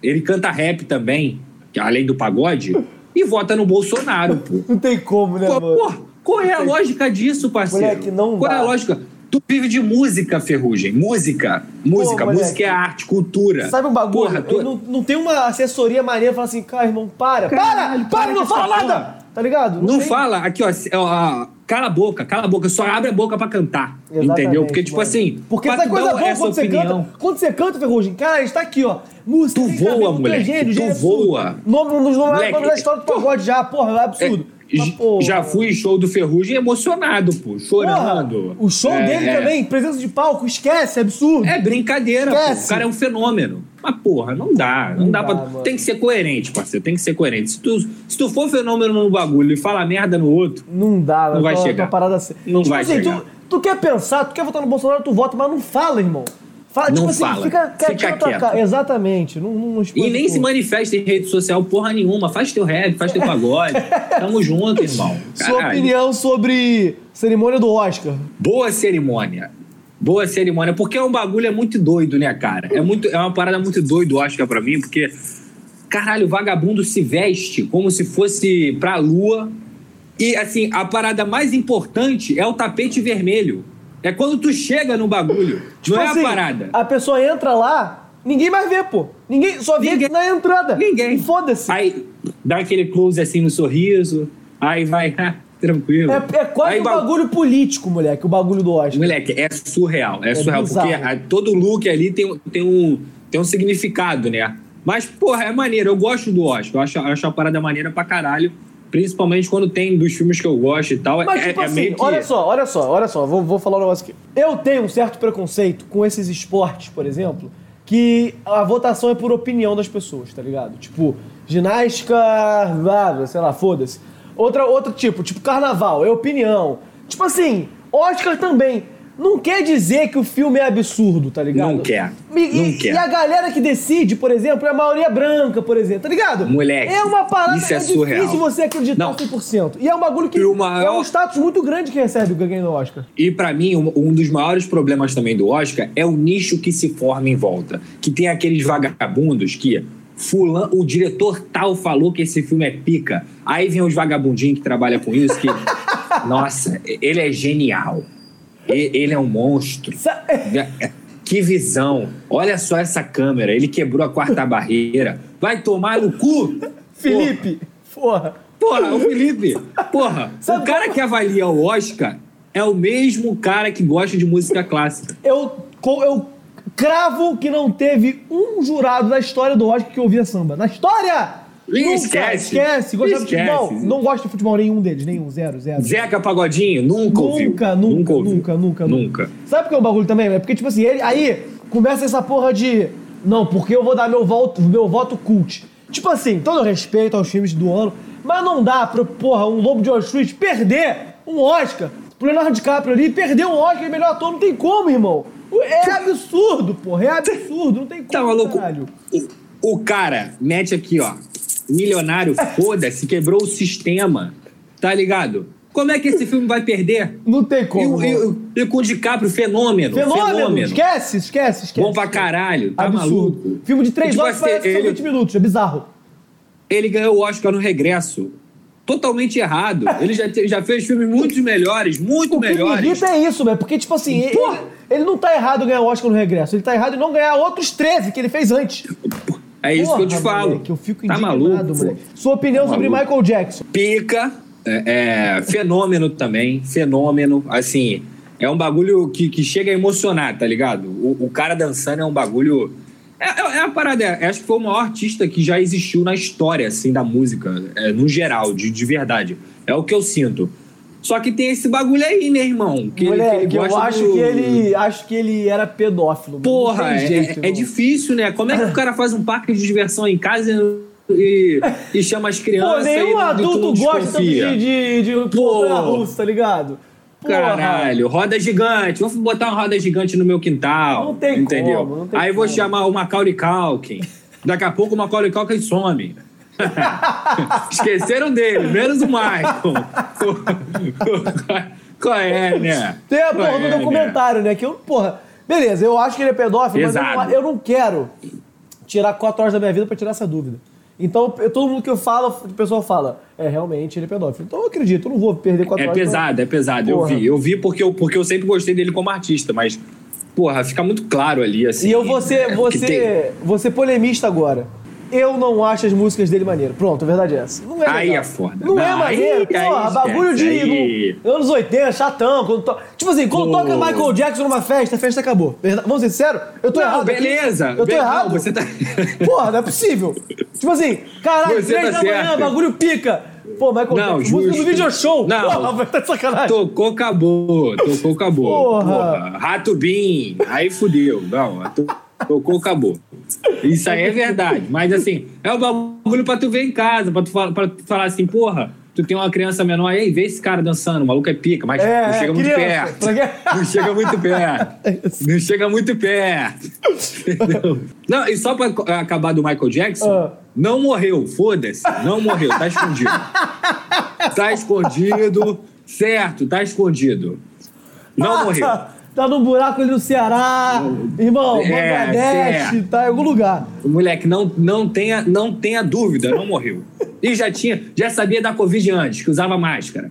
[0.02, 1.40] Ele canta rap também,
[1.72, 2.76] que além do pagode,
[3.16, 4.60] e vota no Bolsonaro, pô.
[4.68, 5.76] Não tem como, né, Pô, mano?
[5.76, 5.92] pô,
[6.24, 7.86] qual é a lógica disso, parceiro?
[7.86, 8.60] Moleque, não qual é dá.
[8.60, 8.98] a lógica?
[9.30, 10.92] Tu vive de música, Ferrugem.
[10.92, 11.64] Música.
[11.84, 12.24] Música.
[12.24, 12.42] moleque.
[12.44, 13.68] música é arte, cultura.
[13.68, 14.28] Sabe um bagulho?
[14.28, 14.56] Porra, tu...
[14.56, 18.26] Eu não, não tem uma assessoria maneira pra falar assim, cara, irmão, para, Caralho, para,
[18.26, 19.00] para, não fala essa nada!
[19.04, 19.24] porra.
[19.34, 19.82] Tá ligado?
[19.82, 20.06] Não tem.
[20.06, 23.36] fala, aqui, ó, é, ó, cala a boca, cala a boca, só abre a boca
[23.36, 23.98] pra cantar.
[24.08, 24.64] Exatamente, entendeu?
[24.64, 25.08] Porque, tipo mano.
[25.08, 25.42] assim.
[25.48, 27.18] Porque sabe tu coisa boa essa quando você opinião, canta?
[27.18, 28.98] Quando você canta, Ferrugem, cara, a gente tá aqui, ó.
[29.26, 31.26] Música, Tu tem voa, gênio, tu absurdo.
[31.26, 31.56] voa.
[31.66, 34.46] Nome, dos nomes da história do pagode já, porra, é absurdo.
[34.48, 34.53] É,
[34.96, 38.56] Pô, já fui em show do Ferrugem emocionado, pô, porra, chorando.
[38.58, 39.36] o show É, dele é.
[39.38, 41.46] também, presença de palco, esquece, é absurdo.
[41.46, 42.36] É brincadeira, pô.
[42.38, 42.66] Esquece.
[42.66, 43.62] O cara é um fenômeno.
[43.82, 44.94] Mas, porra, não dá.
[44.96, 45.60] Não, Não dá, dá, pra.
[45.60, 46.82] Tem que ser coerente, parceiro.
[46.82, 47.50] Tem que ser coerente.
[47.52, 47.78] Se tu,
[48.08, 51.56] se tu for fenômeno no bagulho e fala merda no outro, Não dá, Não vai
[51.56, 51.88] chegar.
[51.90, 52.34] parada assim.
[52.46, 53.20] Não tipo vai assim, chegar.
[53.20, 56.24] Tu, tu quer pensar, tu quer votar no Bolsonaro, tu vota, mas não fala, irmão.
[56.74, 57.44] Fala, Não tipo assim, fala.
[57.44, 58.40] fica quietinho Fica tua quieto.
[58.40, 58.60] cara.
[58.60, 59.38] Exatamente.
[59.38, 62.28] Não, não, expõe E nem se manifesta em rede social porra nenhuma.
[62.28, 63.74] Faz teu rap, faz teu pagode.
[64.18, 65.16] Tamo junto, irmão.
[65.36, 65.68] Sua Caralho.
[65.78, 68.16] opinião sobre cerimônia do Oscar.
[68.40, 69.52] Boa cerimônia.
[70.00, 70.74] Boa cerimônia.
[70.74, 72.68] Porque é um bagulho é muito doido, né, cara?
[72.72, 75.08] É, muito, é uma parada muito doido, Oscar, pra mim, porque.
[75.88, 79.48] Caralho, o vagabundo se veste como se fosse pra lua.
[80.18, 83.64] E, assim, a parada mais importante é o tapete vermelho.
[84.04, 85.62] É quando tu chega no bagulho.
[85.82, 86.68] Tipo não é assim, a parada.
[86.74, 89.06] A pessoa entra lá, ninguém mais vê, pô.
[89.28, 90.10] Ninguém, só vê Ninguém.
[90.10, 90.76] na entrada.
[90.76, 91.18] Ninguém.
[91.18, 91.72] Foda-se.
[91.72, 92.06] Aí
[92.44, 94.28] dá aquele close assim no sorriso.
[94.60, 96.12] Aí vai, ah, tranquilo.
[96.12, 98.98] É, é quase Aí um ba- bagulho político, moleque, o bagulho do Oscar.
[99.00, 100.22] Moleque, é surreal.
[100.22, 100.62] É, surreal.
[100.62, 100.88] bizarro.
[100.90, 104.54] Porque a- todo look ali tem, tem, um, tem um significado, né?
[104.84, 105.88] Mas, porra, é maneiro.
[105.88, 106.74] Eu gosto do Oscar.
[106.74, 108.52] Eu acho, eu acho a parada maneira pra caralho.
[108.94, 111.16] Principalmente quando tem dos filmes que eu gosto e tal.
[111.24, 112.00] Mas, é, tipo é assim, meio que...
[112.00, 114.14] olha só, olha só, olha só, vou, vou falar um negócio aqui.
[114.36, 117.50] Eu tenho um certo preconceito com esses esportes, por exemplo,
[117.84, 120.78] que a votação é por opinião das pessoas, tá ligado?
[120.78, 122.14] Tipo, ginástica,
[123.26, 123.98] sei lá, foda-se.
[124.36, 126.78] Outra, outro tipo, tipo carnaval, é opinião.
[127.08, 128.84] Tipo assim, Oscar também.
[129.16, 131.68] Não quer dizer que o filme é absurdo, tá ligado?
[131.70, 132.12] Não quer.
[132.34, 132.94] E, e- Não quer.
[132.94, 136.46] e a galera que decide, por exemplo, é a maioria branca, por exemplo, tá ligado?
[136.48, 138.26] Moleque, É uma parada isso é difícil surreal.
[138.36, 139.14] você acreditar Não.
[139.14, 139.76] 100%.
[139.78, 142.62] E é um bagulho que maior- é um status muito grande que recebe o ganho
[142.62, 143.04] do Oscar.
[143.16, 146.72] E pra mim, um, um dos maiores problemas também do Oscar é o nicho que
[146.72, 147.80] se forma em volta.
[148.00, 149.84] Que tem aqueles vagabundos que
[150.16, 153.24] fulan, o diretor tal falou que esse filme é pica.
[153.46, 155.46] Aí vem os vagabundinhos que trabalham com isso que,
[156.26, 158.02] nossa, ele é genial.
[158.68, 159.92] Ele é um monstro.
[161.24, 162.10] Que visão.
[162.28, 163.50] Olha só essa câmera.
[163.50, 165.18] Ele quebrou a quarta barreira.
[165.40, 166.60] Vai tomar no cu.
[166.92, 167.60] Felipe,
[167.94, 168.34] porra.
[168.60, 169.56] Porra, o Felipe.
[169.90, 172.18] Porra, Sabe o cara como- que avalia o Oscar
[172.52, 175.16] é o mesmo cara que gosta de música clássica.
[175.24, 175.50] Eu,
[175.86, 176.28] eu
[176.76, 180.56] cravo que não teve um jurado na história do Oscar que ouvia samba.
[180.56, 181.43] Na história!
[181.66, 182.56] Nunca, esquece.
[182.56, 182.96] Esquece.
[182.96, 183.72] De futebol?
[183.72, 185.30] Não gosto de futebol nenhum deles, nenhum.
[185.30, 185.82] Zero, zero.
[185.82, 187.50] Zeca Pagodinho, nunca ouviu.
[187.50, 189.30] Nunca, nunca, nunca, nunca, Nunca.
[189.46, 190.28] Sabe por que é um bagulho também?
[190.28, 192.88] É porque, tipo assim, ele, aí começa essa porra de.
[193.24, 195.64] Não, porque eu vou dar meu voto, meu voto cult.
[195.90, 199.80] Tipo assim, todo respeito aos filmes do ano, mas não dá pro, porra, um Lobo
[199.80, 200.96] de Wall Street perder
[201.26, 204.90] um Oscar pro Leonardo DiCaprio ali, perder um Oscar de melhor ator, não tem como,
[204.90, 205.24] irmão.
[205.62, 208.58] É absurdo, porra, é absurdo, não tem como, Tá maluco?
[208.58, 208.86] caralho.
[209.66, 211.14] O, cara mete aqui, ó.
[211.68, 214.34] Milionário, foda-se, quebrou o sistema.
[214.80, 215.46] Tá ligado?
[215.72, 217.18] Como é que esse filme vai perder?
[217.26, 218.00] Não tem como.
[218.04, 218.12] E,
[218.56, 219.94] e, e com o DiCaprio, fenômeno.
[219.96, 220.26] Fenômeno.
[220.36, 220.66] Fenômeno.
[220.66, 221.80] Esquece, esquece, esquece.
[221.80, 222.72] Bom pra caralho.
[222.74, 223.10] Tá Absurdo.
[223.40, 223.60] maluco.
[223.64, 225.34] Filme de 3 E, tipo horas assim, parece que são ele- 20 minutos.
[225.34, 225.86] É bizarro.
[226.70, 228.30] Ele ganhou o Oscar no regresso.
[228.86, 229.86] Totalmente errado.
[230.00, 233.02] Ele já, te- já fez filmes muito melhores, muito O que melhores.
[233.02, 233.56] é isso, velho.
[233.56, 234.38] Porque, tipo assim, ele,
[234.90, 236.54] ele não tá errado em ganhar o Oscar no regresso.
[236.54, 238.86] Ele tá errado em não ganhar outros 13 que ele fez antes.
[239.64, 240.48] É isso que eu te Porra, falo.
[240.50, 241.64] moleque, eu fico tá maluco?
[241.74, 242.00] moleque.
[242.14, 243.10] Sua opinião Tá sobre maluco.
[243.10, 243.64] Michael Jackson.
[243.72, 244.32] Pica,
[244.64, 248.02] é, é, fenômeno também, fenômeno, assim,
[248.38, 250.88] é um bagulho que, que chega a emocionar, tá ligado?
[250.88, 252.72] O, o cara dançando é um bagulho...
[253.18, 256.02] É, é, é a parada, é, acho que foi o maior artista que já existiu
[256.02, 259.36] na história, assim, da música, é, no geral, de, de verdade.
[259.66, 260.50] É o que eu sinto.
[261.04, 262.90] Só que tem esse bagulho aí, né, irmão?
[262.96, 264.74] Que, ele- que ele eu acho do- que ele.
[264.74, 266.40] Acho que ele era pedófilo.
[266.40, 267.52] Porra, é, jeito, é irmão.
[267.52, 268.32] difícil, né?
[268.32, 270.50] Como é que o cara faz um parque de diversão em casa
[271.10, 271.60] e,
[271.92, 275.66] e chama as Pô, crianças nenhum e adulto gosta de, de, de Pô.
[275.82, 276.78] russa, tá ligado?
[277.26, 279.00] Caralho, roda gigante.
[279.00, 281.04] Vou botar uma roda gigante no meu quintal.
[281.06, 281.78] Não tem entendeu?
[281.80, 282.56] como, não tem Aí vou como.
[282.56, 284.00] chamar o Macaulay Culkin.
[284.44, 286.14] Daqui a pouco o Macaulay Culkin some.
[287.70, 289.74] Esqueceram dele, menos o Michael.
[292.00, 292.98] Qual é, né?
[293.08, 293.78] Tem a porra do é, né?
[293.78, 294.54] documentário, né?
[294.54, 295.20] Que eu, porra.
[295.46, 297.28] Beleza, eu acho que ele é pedófilo, mas eu Pesado.
[297.28, 298.08] não, eu não quero
[298.86, 300.56] tirar quatro horas da minha vida pra tirar essa dúvida.
[300.98, 304.44] Então, eu- todo mundo que eu falo, o pessoal fala, é, realmente, ele é pedófilo.
[304.46, 305.98] Então eu acredito, eu não vou perder quatro É horas.
[305.98, 306.90] pra- pesado, é pesado.
[306.90, 307.26] Eu vi.
[307.26, 309.78] Eu vi porque eu, porque eu sempre gostei dele como artista, mas,
[310.34, 311.88] porra, fica muito claro ali, assim.
[311.88, 314.66] E eu vou ser, é, ser, vou ser polemista agora.
[315.16, 316.74] Eu não acho as músicas dele maneiro.
[316.74, 317.62] Pronto, a verdade é essa.
[317.64, 318.20] Não é Aí legal.
[318.22, 318.56] é foda.
[318.60, 319.86] Não, é Não, maneiro, aí- porra.
[319.88, 322.44] aí bagulho de aí- anos 80, chatão.
[322.44, 322.76] Quando to...
[322.96, 325.56] Tipo assim, quando toca Michael Jackson numa festa, a festa acabou.
[325.86, 326.42] Vamos ser sinceros?
[326.62, 327.08] Eu tô Não, errado.
[327.08, 327.22] aqui?
[327.22, 327.70] beleza.
[327.70, 328.24] Eu tô Be- errado.
[328.32, 328.62] Não, você tá...
[329.24, 330.14] Porra, não é possível.
[330.52, 332.40] Tipo assim, caralho, Você três tá da manhã, certo.
[332.40, 333.22] bagulho pica.
[333.58, 335.28] Pô, Michael Não, Jackson, música do video show.
[335.28, 335.42] Não.
[335.42, 336.48] Porra, tá de sacanagem.
[336.48, 337.76] Tocou, acabou.
[337.76, 338.46] Tocou, acabou.
[338.80, 339.38] Porra.
[339.38, 340.36] Rato Bim.
[340.48, 341.22] Aí fudeu.
[341.22, 341.86] Não, to-
[342.26, 342.98] tocou, acabou.
[343.62, 344.64] Isso aí é verdade.
[344.70, 347.82] Mas assim, é o bagulho pra tu ver em casa, pra tu, fala- pra tu
[347.84, 351.28] falar assim, porra, tu tem uma criança menor aí, vê esse cara dançando, o maluco
[351.28, 353.06] é pica, mas É, não chega é, muito perto.
[353.56, 354.74] Não chega muito perto.
[355.28, 356.70] Não chega muito perto.
[357.26, 357.80] Entendeu?
[358.08, 358.66] Não, e só pra
[359.00, 360.32] acabar do Michael Jackson, Ah.
[360.54, 361.82] não morreu, foda-se.
[362.04, 363.10] Não morreu, tá escondido.
[364.36, 367.38] Tá escondido, certo, tá escondido.
[368.16, 368.66] Não morreu.
[369.14, 370.82] Tá num buraco ali no Ceará,
[371.18, 372.88] irmão, É, Bangladesh, certo.
[372.88, 373.68] tá em algum lugar.
[373.84, 376.82] O moleque não, não, tenha, não tenha dúvida, não morreu.
[377.22, 380.10] E já tinha, já sabia da Covid antes, que usava máscara.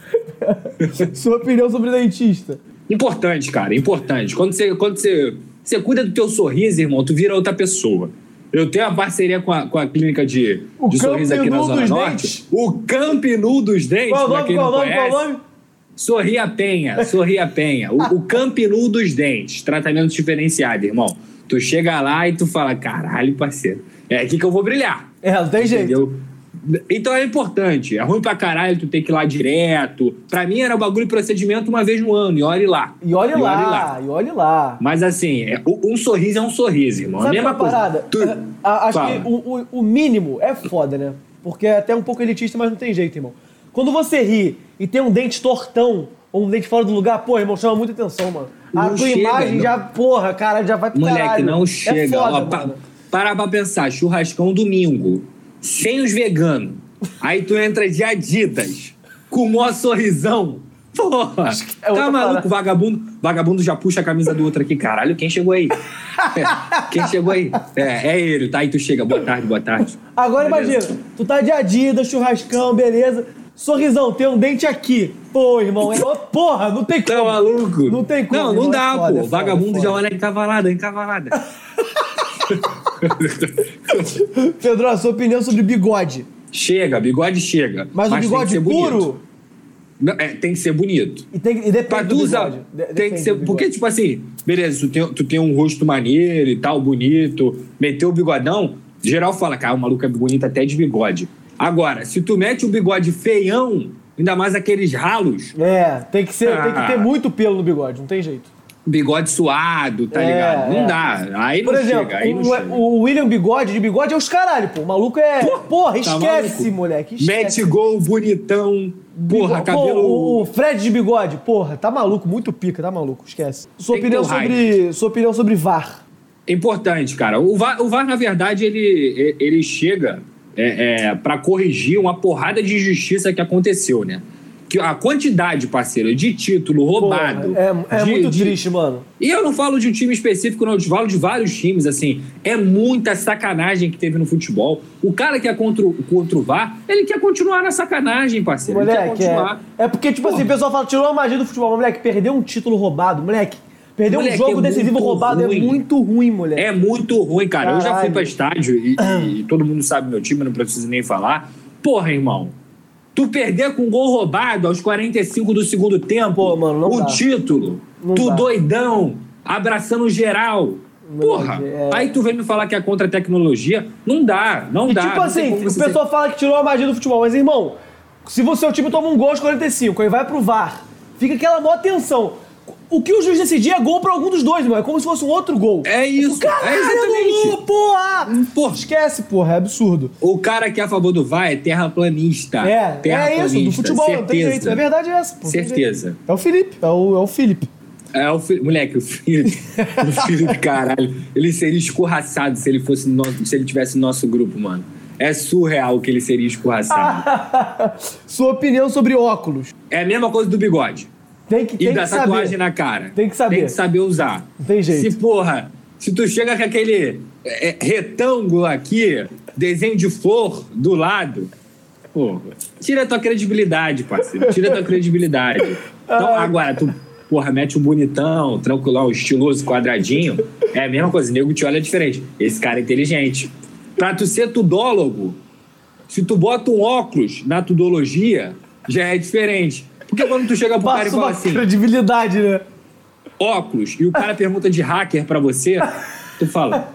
[1.12, 2.58] Sua opinião sobre dentista.
[2.88, 4.34] Importante, cara, importante.
[4.34, 8.10] Quando você, quando você, você cuida do teu sorriso, irmão, tu vira outra pessoa.
[8.52, 11.58] Eu tenho uma parceria com a, com a clínica de, O de sorriso aqui na
[11.62, 12.10] Zona dos Norte.
[12.10, 12.46] dentes.
[12.50, 15.08] O Camp Nou dos Dentes, Qual o pra nome, quem qual o não nome, qual
[15.08, 15.36] o nome?
[15.96, 17.92] Sorria Penha, Sorria Penha.
[17.92, 21.14] O, o Camp Nou dos Dentes, tratamento diferenciado, irmão.
[21.48, 25.10] Tu chega lá e tu fala, caralho, parceiro, é aqui que eu vou brilhar.
[25.22, 25.82] É, não tem jeito.
[25.84, 26.14] Entendeu?
[26.90, 27.96] Então é importante.
[27.98, 30.14] É ruim pra caralho tu ter que ir lá direto.
[30.28, 32.94] Pra mim era o bagulho de procedimento uma vez no ano, e olhe lá.
[33.02, 34.76] E olhe lá, e olhe lá.
[34.80, 37.22] Mas assim, é- um sorriso é um sorriso, irmão.
[37.22, 37.90] Sabe a mesma qual é a coisa.
[37.90, 38.06] parada?
[38.10, 39.20] Tu- É, acho Fala.
[39.20, 41.12] que o, o- o mínimo é foda, né?
[41.42, 43.32] Porque é até um pouco elitista, mas não tem jeito, irmão.
[43.72, 47.38] Quando você ri e tem um dente tortão ou um dente fora do lugar, pô,
[47.38, 48.48] irmão, chama muita atenção, mano.
[48.74, 49.62] A Não tua chega, imagem não.
[49.62, 51.44] já, porra, cara, já vai pro Moleque, caralho.
[51.46, 52.16] não É chega.
[52.18, 52.70] foda, Ó, pa-
[53.10, 55.22] para pra pensar, churrascão domingo,
[55.60, 56.72] sem os veganos.
[57.20, 58.94] Aí tu entra de Adidas,
[59.28, 60.60] com o maior sorrisão.
[60.96, 61.50] Porra,
[61.82, 63.00] é tá maluco, vagabundo.
[63.22, 64.74] Vagabundo já puxa a camisa do outro aqui.
[64.76, 65.68] Caralho, quem chegou aí?
[66.90, 67.50] quem chegou aí?
[67.76, 68.58] É, é ele, tá?
[68.60, 69.98] Aí tu chega, boa tarde, boa tarde.
[70.16, 70.72] Agora Beleza.
[70.88, 73.26] imagina, tu tá de Adidas, churrascão, beleza.
[73.60, 75.14] Sorrisão, tem um dente aqui.
[75.34, 75.98] Pô, irmão, é...
[76.32, 77.18] porra, não tem como.
[77.18, 77.82] Tá maluco?
[77.90, 79.10] Não tem como, Não, não irmão, é dá, foda, pô.
[79.10, 81.30] é foda, Vagabundo é já olha encavalada, encavalada.
[84.62, 86.24] Pedro, a sua opinião sobre bigode.
[86.50, 87.86] chega, bigode chega.
[87.92, 89.20] Mas, o tem que bigode puro
[90.00, 91.26] Não, é, tem que ser bonito.
[91.30, 92.64] e, tem, e depende do tu.
[92.72, 93.34] De- tem que ser.
[93.44, 98.08] Porque, tipo assim, beleza, tu tem, tu tem um rosto maneiro e tal, bonito, meteu
[98.08, 101.28] o bigodão, geral fala, cara, o maluco é bonito até de bigode.
[101.62, 106.48] Agora, se tu mete o bigode feião, ainda mais aqueles ralos, É, tem que, ser,
[106.62, 106.86] tem que Ah.
[106.86, 108.48] ter muito pelo no bigode, não tem jeito.
[108.86, 110.70] bigode suado, tá É, ligado?
[110.72, 110.86] Não é.
[110.86, 111.28] dá.
[111.34, 112.74] Aí Por não exemplo, chega, aí não o, chega.
[112.74, 114.80] o William Bigode, de bigode é os caralho, pô.
[114.80, 115.44] O maluco é.
[115.68, 116.76] Porra, tá esquece, maluco?
[116.76, 117.14] moleque.
[117.16, 117.30] Esquece.
[117.60, 118.92] Mete gol bonitão,
[119.28, 120.02] porra, Bigo- cabelo.
[120.02, 123.68] Pô, o, Fred de bigode, porra, tá maluco, muito pica, tá maluco, esquece.
[123.78, 124.92] Sua Tem opinião sobre.
[124.94, 126.04] Sua opinião sobre VAR.
[126.48, 127.38] Importante, cara.
[127.38, 130.20] O VAR, o VAR na verdade, ele, ele chega
[130.56, 134.20] é, é, para corrigir uma porrada de injustiça que aconteceu, né?
[134.70, 137.48] que a quantidade, parceiro, de título roubado.
[137.48, 138.38] Porra, é, é de, muito de...
[138.38, 139.04] triste, mano.
[139.20, 142.22] E eu não falo de um time específico, não, eu falo de vários times, assim.
[142.44, 144.80] É muita sacanagem que teve no futebol.
[145.02, 148.78] O cara que é contra, o, contra o VAR, ele quer continuar na sacanagem, parceiro.
[148.78, 149.60] Moleque, ele quer continuar.
[149.76, 150.36] É, é porque, tipo Porra.
[150.36, 151.76] assim, o pessoal fala, tirou a magia do futebol.
[151.76, 153.58] Moleque, perdeu um título roubado, moleque.
[154.00, 155.58] Perder um jogo é decisivo roubado é ruim.
[155.58, 156.62] é muito ruim, moleque.
[156.62, 157.66] É muito ruim, cara.
[157.66, 157.86] Caralho.
[157.86, 161.02] Eu já fui pra estádio e, e, todo mundo sabe meu time, não preciso nem
[161.02, 161.52] falar.
[161.82, 162.48] Porra, irmão.
[163.14, 167.06] Tu perder com um gol roubado aos 45 do segundo tempo, Pô, mano, o dá.
[167.06, 168.34] título, não tu dá.
[168.36, 170.76] doidão, abraçando geral.
[171.20, 171.90] Porra, é...
[171.92, 173.86] aí tu vem me falar que é contra a tecnologia.
[174.06, 175.08] Não dá, não e dá.
[175.08, 176.10] Tipo assim, o pessoal ser...
[176.10, 177.74] fala que tirou a magia do futebol, mas irmão,
[178.26, 180.84] se o seu time toma um gol aos 45, aí vai pro VAR,
[181.18, 182.32] fica aquela maior tensão.
[182.90, 184.80] O que o juiz decidir é gol pra algum dos dois, mano.
[184.80, 185.82] É como se fosse um outro gol.
[185.86, 186.40] É isso.
[186.40, 187.64] Caralho, é exatamente.
[187.64, 188.28] porra!
[188.52, 188.74] porra!
[188.74, 189.52] Esquece, porra.
[189.52, 190.10] É absurdo.
[190.20, 192.58] O cara que é a favor do VAR é terraplanista.
[192.68, 193.56] É, terraplanista.
[193.56, 193.64] é isso.
[193.64, 194.20] Do futebol Certeza.
[194.20, 194.68] não tem jeito.
[194.68, 195.50] É verdade é essa, porra.
[195.50, 196.16] Certeza.
[196.26, 196.76] É o Felipe.
[196.82, 197.68] É o, é o Felipe.
[198.12, 198.64] É o Felipe.
[198.64, 199.58] Moleque, o Felipe.
[200.08, 201.14] o Felipe, caralho.
[201.34, 204.84] Ele seria escorraçado se ele fosse no se ele tivesse no nosso grupo, mano.
[205.16, 207.92] É surreal que ele seria escorraçado.
[208.26, 209.72] Sua opinião sobre óculos.
[209.90, 211.08] É a mesma coisa do bigode.
[211.50, 212.56] Tem que, tem e da que tatuagem saber.
[212.58, 213.12] na cara.
[213.12, 213.56] Tem que saber.
[213.56, 214.48] Tem que saber usar.
[214.56, 215.00] Não tem jeito.
[215.00, 221.50] Se, porra, se tu chega com aquele é, retângulo aqui, desenho de flor do lado,
[222.14, 222.40] porra,
[222.80, 224.52] tira a tua credibilidade, parceiro.
[224.52, 225.76] Tira a tua credibilidade.
[226.04, 226.94] Então, agora, tu,
[227.28, 230.38] porra, mete um bonitão, tranquilão, estiloso, quadradinho,
[230.72, 231.32] é a mesma coisa.
[231.32, 232.22] O nego te olha diferente.
[232.38, 233.50] Esse cara é inteligente.
[233.96, 235.34] Pra tu ser tudólogo,
[236.06, 238.54] se tu bota um óculos na tudologia,
[238.88, 239.89] já é diferente.
[240.10, 241.52] Porque quando tu chega pro Passa cara e fala assim.
[241.52, 242.60] credibilidade, né?
[243.38, 245.78] Óculos, e o cara pergunta de hacker pra você,
[246.38, 246.94] tu fala.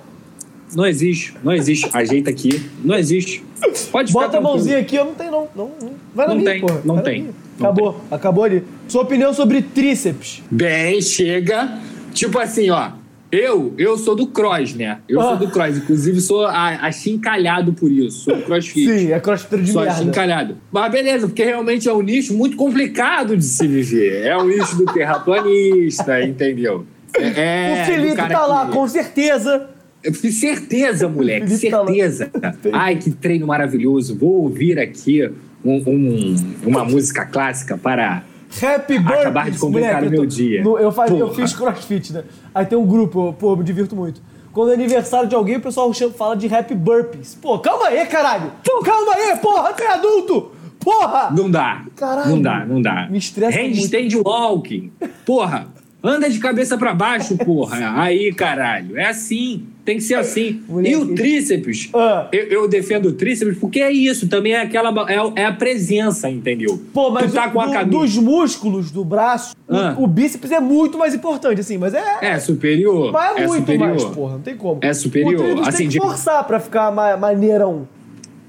[0.76, 1.90] Não existe, não existe.
[1.94, 3.44] Ajeita aqui, não existe.
[3.92, 5.48] Pode Bota a mãozinha aqui, eu não tenho, não.
[5.56, 5.92] não, não.
[6.14, 6.82] Vai na não minha, tem, porra.
[6.84, 7.30] Não tem.
[7.58, 8.02] Não acabou, tem.
[8.12, 8.64] acabou ali.
[8.88, 10.44] Sua opinião sobre tríceps?
[10.52, 11.80] Bem, chega.
[12.14, 12.92] Tipo assim, ó.
[13.36, 15.00] Eu, eu sou do cross, né?
[15.10, 15.24] Eu ah.
[15.30, 15.78] sou do cross.
[15.78, 18.24] Inclusive, sou achincalhado por isso.
[18.24, 19.00] Sou crossfit.
[19.00, 19.98] Sim, é crossfit de sou merda.
[19.98, 20.58] achincalhado.
[20.72, 24.26] Mas beleza, porque realmente é um nicho muito complicado de se viver.
[24.26, 26.86] É o nicho do terraplanista, entendeu?
[27.18, 28.34] É, o Felipe tá que...
[28.34, 29.70] lá, com certeza.
[30.14, 32.28] Certeza, moleque, tá certeza.
[32.28, 34.16] Tá Ai, que treino maravilhoso.
[34.16, 35.30] Vou ouvir aqui
[35.64, 38.24] um, um, uma música clássica para
[38.62, 39.22] Happy birthday!
[39.22, 40.64] Acabar de complicar o meu dia.
[40.64, 42.24] No, eu, faz, eu fiz crossfit, né?
[42.54, 44.22] Aí tem um grupo, pô, eu me divirto muito.
[44.54, 47.36] Quando é aniversário de alguém, o pessoal fala de happy burpees.
[47.36, 48.52] Pô, calma aí, caralho!
[48.64, 50.52] Pô, calma aí, porra, tu é adulto!
[50.80, 51.32] Porra!
[51.36, 51.84] Não dá.
[51.96, 52.30] Caralho.
[52.30, 53.08] Não dá, não dá.
[53.10, 54.30] Me estressa Handstand muito.
[54.30, 54.92] walking.
[55.26, 55.68] Porra,
[56.06, 58.02] anda de cabeça para baixo, porra.
[58.02, 58.98] Aí, caralho.
[58.98, 59.68] É assim.
[59.86, 60.64] Tem que ser assim.
[60.84, 62.28] E o tríceps, ah.
[62.32, 66.28] eu, eu, defendo o tríceps porque é isso, também é aquela é, é a presença,
[66.28, 66.82] entendeu?
[66.92, 69.96] Pô, mas tá o, do, dos músculos do braço, ah.
[69.96, 72.04] o, o, bíceps é muito mais importante, assim, mas é.
[72.20, 73.12] É superior.
[73.12, 73.88] Mas é, é muito superior.
[73.88, 74.80] mais, porra, não tem como.
[74.82, 75.60] É superior.
[75.60, 77.88] O assim, tem que forçar pra ficar ma maneirão.